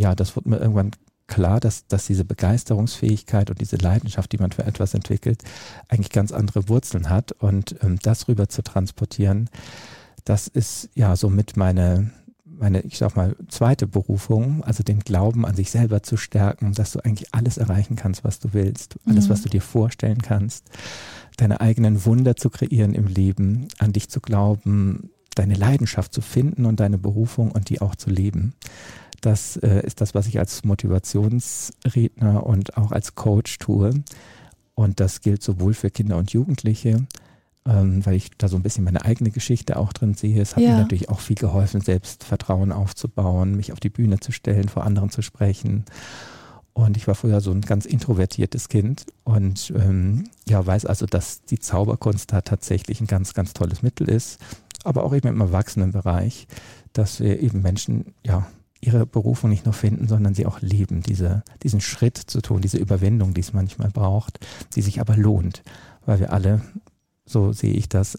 ja, 0.00 0.14
das 0.14 0.35
wurde 0.35 0.49
mir 0.49 0.57
irgendwann 0.57 0.92
klar, 1.26 1.61
dass, 1.61 1.87
dass 1.87 2.07
diese 2.07 2.25
Begeisterungsfähigkeit 2.25 3.50
und 3.50 3.61
diese 3.61 3.76
Leidenschaft, 3.76 4.33
die 4.33 4.38
man 4.38 4.50
für 4.50 4.64
etwas 4.64 4.95
entwickelt, 4.95 5.42
eigentlich 5.88 6.11
ganz 6.11 6.33
andere 6.33 6.71
Wurzeln 6.71 7.11
hat. 7.11 7.33
Und 7.33 7.76
ähm, 7.83 7.99
das 8.02 8.26
rüber 8.26 8.49
zu 8.49 8.62
transportieren, 8.62 9.50
das 10.25 10.49
ist 10.49 10.88
ja 10.95 11.16
somit 11.16 11.54
meine, 11.59 12.12
meine, 12.47 12.80
ich 12.80 12.97
sag 12.97 13.14
mal, 13.14 13.37
zweite 13.49 13.87
Berufung, 13.87 14.64
also 14.64 14.83
den 14.83 15.00
Glauben 15.00 15.45
an 15.45 15.54
sich 15.54 15.71
selber 15.71 16.02
zu 16.02 16.16
stärken, 16.16 16.73
dass 16.73 16.92
du 16.92 17.04
eigentlich 17.04 17.35
alles 17.35 17.59
erreichen 17.59 17.95
kannst, 17.95 18.25
was 18.25 18.38
du 18.38 18.54
willst, 18.54 18.97
alles, 19.04 19.26
mhm. 19.26 19.30
was 19.33 19.42
du 19.42 19.50
dir 19.50 19.62
vorstellen 19.62 20.23
kannst, 20.23 20.64
deine 21.37 21.61
eigenen 21.61 22.07
Wunder 22.07 22.37
zu 22.37 22.49
kreieren 22.49 22.95
im 22.95 23.07
Leben, 23.07 23.69
an 23.78 23.92
dich 23.92 24.09
zu 24.09 24.21
glauben, 24.21 25.11
deine 25.35 25.54
Leidenschaft 25.54 26.14
zu 26.14 26.23
finden 26.23 26.64
und 26.64 26.80
deine 26.80 26.97
Berufung 26.97 27.50
und 27.52 27.69
die 27.69 27.83
auch 27.83 27.95
zu 27.95 28.09
leben. 28.09 28.54
Das 29.21 29.57
äh, 29.57 29.85
ist 29.85 30.00
das, 30.00 30.15
was 30.15 30.27
ich 30.27 30.39
als 30.39 30.65
Motivationsredner 30.65 32.47
und 32.47 32.77
auch 32.77 32.93
als 32.93 33.15
Coach 33.15 33.59
tue. 33.59 34.03
Und 34.75 35.00
das 35.00 35.21
gilt 35.21 35.43
sowohl 35.43 35.75
für 35.75 35.91
Kinder 35.91 36.17
und 36.17 36.33
Jugendliche, 36.33 37.07
ähm, 37.67 38.07
weil 38.07 38.15
ich 38.15 38.31
da 38.39 38.49
so 38.49 38.57
ein 38.57 38.62
bisschen 38.62 38.85
meine 38.85 39.05
eigene 39.05 39.31
Geschichte 39.31 39.77
auch 39.77 39.93
drin 39.93 40.15
sehe. 40.15 40.41
Es 40.41 40.57
hat 40.57 40.62
ja. 40.62 40.71
mir 40.71 40.79
natürlich 40.79 41.11
auch 41.11 41.21
viel 41.21 41.37
geholfen, 41.37 41.83
Selbstvertrauen 41.83 42.73
aufzubauen, 42.73 43.57
mich 43.57 43.73
auf 43.73 43.81
die 43.81 43.91
Bühne 43.91 44.21
zu 44.21 44.33
stellen, 44.33 44.69
vor 44.69 44.85
anderen 44.85 45.11
zu 45.11 45.21
sprechen. 45.21 45.85
Und 46.73 46.97
ich 46.97 47.07
war 47.07 47.15
früher 47.15 47.41
so 47.41 47.50
ein 47.50 47.61
ganz 47.61 47.85
introvertiertes 47.85 48.69
Kind 48.69 49.05
und 49.25 49.73
ähm, 49.77 50.31
ja, 50.49 50.65
weiß 50.65 50.87
also, 50.87 51.05
dass 51.05 51.43
die 51.43 51.59
Zauberkunst 51.59 52.33
da 52.33 52.41
tatsächlich 52.41 53.00
ein 53.00 53.07
ganz, 53.07 53.35
ganz 53.35 53.53
tolles 53.53 53.83
Mittel 53.83 54.09
ist, 54.09 54.39
aber 54.85 55.05
auch 55.05 55.15
eben 55.15 55.29
im 55.29 55.41
Erwachsenenbereich, 55.41 56.47
dass 56.93 57.21
wir 57.21 57.41
eben 57.41 57.61
Menschen 57.61 58.15
ja 58.25 58.47
ihre 58.80 59.06
Berufung 59.06 59.50
nicht 59.50 59.64
nur 59.64 59.75
finden, 59.75 60.08
sondern 60.08 60.34
sie 60.34 60.46
auch 60.46 60.60
lieben, 60.60 61.02
diese, 61.02 61.42
diesen 61.62 61.80
Schritt 61.80 62.16
zu 62.16 62.40
tun, 62.40 62.62
diese 62.62 62.78
Überwindung, 62.78 63.34
die 63.34 63.42
es 63.42 63.52
manchmal 63.52 63.90
braucht, 63.90 64.40
die 64.75 64.82
sich 64.82 65.00
aber 65.00 65.16
lohnt, 65.16 65.62
weil 66.06 66.20
wir 66.20 66.32
alle, 66.32 66.62
so 67.26 67.52
sehe 67.52 67.75
ich 67.75 67.88
das, 67.88 68.18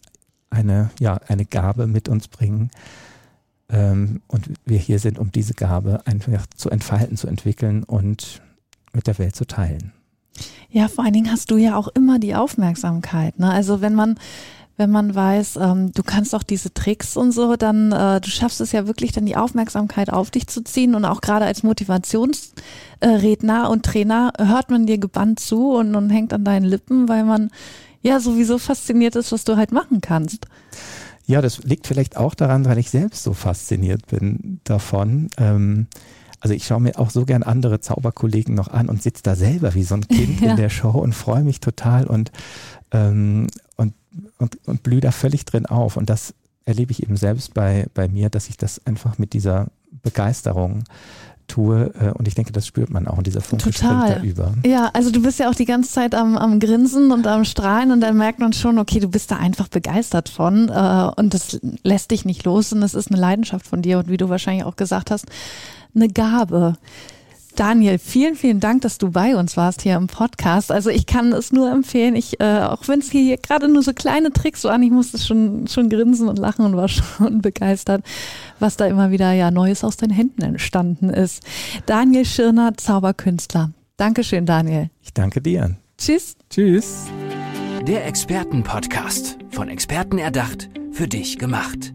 eine, 0.50 0.90
ja, 1.00 1.14
eine 1.28 1.46
Gabe 1.46 1.86
mit 1.86 2.08
uns 2.08 2.28
bringen. 2.28 2.70
Ähm, 3.68 4.20
und 4.28 4.50
wir 4.64 4.78
hier 4.78 4.98
sind, 4.98 5.18
um 5.18 5.32
diese 5.32 5.54
Gabe 5.54 6.06
einfach 6.06 6.46
zu 6.54 6.70
entfalten, 6.70 7.16
zu 7.16 7.26
entwickeln 7.26 7.82
und 7.84 8.42
mit 8.92 9.06
der 9.06 9.18
Welt 9.18 9.34
zu 9.34 9.46
teilen. 9.46 9.92
Ja, 10.70 10.88
vor 10.88 11.04
allen 11.04 11.12
Dingen 11.12 11.30
hast 11.30 11.50
du 11.50 11.56
ja 11.56 11.76
auch 11.76 11.88
immer 11.88 12.18
die 12.18 12.34
Aufmerksamkeit. 12.34 13.38
Ne? 13.38 13.50
Also 13.50 13.80
wenn 13.80 13.94
man 13.94 14.18
wenn 14.82 14.90
man 14.90 15.14
weiß, 15.14 15.60
ähm, 15.62 15.92
du 15.92 16.02
kannst 16.02 16.34
auch 16.34 16.42
diese 16.42 16.74
Tricks 16.74 17.16
und 17.16 17.30
so, 17.30 17.54
dann 17.54 17.92
äh, 17.92 18.20
du 18.20 18.28
schaffst 18.28 18.60
es 18.60 18.72
ja 18.72 18.88
wirklich 18.88 19.12
dann 19.12 19.26
die 19.26 19.36
Aufmerksamkeit 19.36 20.12
auf 20.12 20.32
dich 20.32 20.48
zu 20.48 20.64
ziehen 20.64 20.96
und 20.96 21.04
auch 21.04 21.20
gerade 21.20 21.44
als 21.44 21.62
Motivationsredner 21.62 23.70
und 23.70 23.84
Trainer 23.84 24.32
hört 24.38 24.70
man 24.70 24.86
dir 24.86 24.98
gebannt 24.98 25.38
zu 25.38 25.76
und, 25.76 25.94
und 25.94 26.10
hängt 26.10 26.32
an 26.32 26.44
deinen 26.44 26.64
Lippen, 26.64 27.08
weil 27.08 27.22
man 27.22 27.52
ja 28.02 28.18
sowieso 28.18 28.58
fasziniert 28.58 29.14
ist, 29.14 29.30
was 29.30 29.44
du 29.44 29.56
halt 29.56 29.70
machen 29.70 30.00
kannst. 30.00 30.48
Ja, 31.26 31.40
das 31.40 31.62
liegt 31.62 31.86
vielleicht 31.86 32.16
auch 32.16 32.34
daran, 32.34 32.64
weil 32.64 32.78
ich 32.78 32.90
selbst 32.90 33.22
so 33.22 33.34
fasziniert 33.34 34.08
bin 34.08 34.58
davon. 34.64 35.28
Ähm, 35.38 35.86
also 36.42 36.54
ich 36.54 36.66
schaue 36.66 36.80
mir 36.80 36.98
auch 36.98 37.10
so 37.10 37.24
gern 37.24 37.44
andere 37.44 37.78
Zauberkollegen 37.78 38.56
noch 38.56 38.66
an 38.66 38.88
und 38.88 39.00
sitze 39.00 39.22
da 39.22 39.36
selber 39.36 39.74
wie 39.74 39.84
so 39.84 39.94
ein 39.94 40.08
Kind 40.08 40.40
ja. 40.40 40.50
in 40.50 40.56
der 40.56 40.70
Show 40.70 40.90
und 40.90 41.14
freue 41.14 41.44
mich 41.44 41.60
total 41.60 42.04
und, 42.04 42.32
ähm, 42.90 43.46
und, 43.76 43.94
und, 44.38 44.58
und 44.66 44.82
blühe 44.82 45.00
da 45.00 45.12
völlig 45.12 45.44
drin 45.44 45.66
auf. 45.66 45.96
Und 45.96 46.10
das 46.10 46.34
erlebe 46.64 46.90
ich 46.90 47.04
eben 47.04 47.16
selbst 47.16 47.54
bei, 47.54 47.86
bei 47.94 48.08
mir, 48.08 48.28
dass 48.28 48.48
ich 48.48 48.56
das 48.56 48.84
einfach 48.84 49.18
mit 49.18 49.34
dieser 49.34 49.68
Begeisterung 50.02 50.82
tue 51.52 51.92
äh, 52.00 52.10
und 52.12 52.26
ich 52.26 52.34
denke, 52.34 52.52
das 52.52 52.66
spürt 52.66 52.90
man 52.90 53.06
auch 53.06 53.18
in 53.18 53.24
dieser 53.24 53.40
Funke 53.40 53.70
Total. 53.70 54.16
da 54.16 54.22
über. 54.22 54.54
Ja, 54.64 54.90
also 54.92 55.10
du 55.10 55.22
bist 55.22 55.38
ja 55.38 55.50
auch 55.50 55.54
die 55.54 55.64
ganze 55.64 55.92
Zeit 55.92 56.14
am, 56.14 56.36
am 56.36 56.58
Grinsen 56.60 57.12
und 57.12 57.26
am 57.26 57.44
Strahlen 57.44 57.92
und 57.92 58.00
dann 58.00 58.16
merkt 58.16 58.38
man 58.38 58.52
schon, 58.52 58.78
okay, 58.78 59.00
du 59.00 59.08
bist 59.08 59.30
da 59.30 59.36
einfach 59.36 59.68
begeistert 59.68 60.28
von 60.28 60.68
äh, 60.68 61.10
und 61.16 61.34
das 61.34 61.60
lässt 61.82 62.10
dich 62.10 62.24
nicht 62.24 62.44
los 62.44 62.72
und 62.72 62.82
es 62.82 62.94
ist 62.94 63.10
eine 63.10 63.20
Leidenschaft 63.20 63.66
von 63.66 63.82
dir 63.82 63.98
und 63.98 64.08
wie 64.08 64.16
du 64.16 64.28
wahrscheinlich 64.28 64.64
auch 64.64 64.76
gesagt 64.76 65.10
hast, 65.10 65.26
eine 65.94 66.08
Gabe. 66.08 66.74
Daniel, 67.62 68.00
vielen, 68.00 68.34
vielen 68.34 68.58
Dank, 68.58 68.82
dass 68.82 68.98
du 68.98 69.12
bei 69.12 69.36
uns 69.36 69.56
warst 69.56 69.82
hier 69.82 69.94
im 69.94 70.08
Podcast. 70.08 70.72
Also 70.72 70.90
ich 70.90 71.06
kann 71.06 71.32
es 71.32 71.52
nur 71.52 71.70
empfehlen. 71.70 72.16
Ich, 72.16 72.40
äh, 72.40 72.62
auch 72.62 72.88
wenn 72.88 72.98
es 72.98 73.12
hier 73.12 73.36
gerade 73.36 73.68
nur 73.68 73.84
so 73.84 73.92
kleine 73.92 74.32
Tricks 74.32 74.64
waren, 74.64 74.82
ich 74.82 74.90
musste 74.90 75.16
schon, 75.18 75.68
schon 75.68 75.88
grinsen 75.88 76.28
und 76.28 76.40
lachen 76.40 76.64
und 76.64 76.74
war 76.74 76.88
schon 76.88 77.40
begeistert, 77.40 78.04
was 78.58 78.76
da 78.76 78.86
immer 78.86 79.12
wieder 79.12 79.30
ja 79.30 79.52
Neues 79.52 79.84
aus 79.84 79.96
den 79.96 80.10
Händen 80.10 80.42
entstanden 80.42 81.08
ist. 81.08 81.44
Daniel 81.86 82.24
Schirner, 82.24 82.76
Zauberkünstler. 82.76 83.70
Dankeschön, 83.96 84.44
Daniel. 84.44 84.90
Ich 85.00 85.14
danke 85.14 85.40
dir. 85.40 85.76
Tschüss. 85.98 86.34
Tschüss. 86.50 87.04
Der 87.86 88.04
Expertenpodcast. 88.08 89.38
Von 89.50 89.68
Experten 89.68 90.18
erdacht, 90.18 90.68
für 90.90 91.06
dich 91.06 91.38
gemacht. 91.38 91.94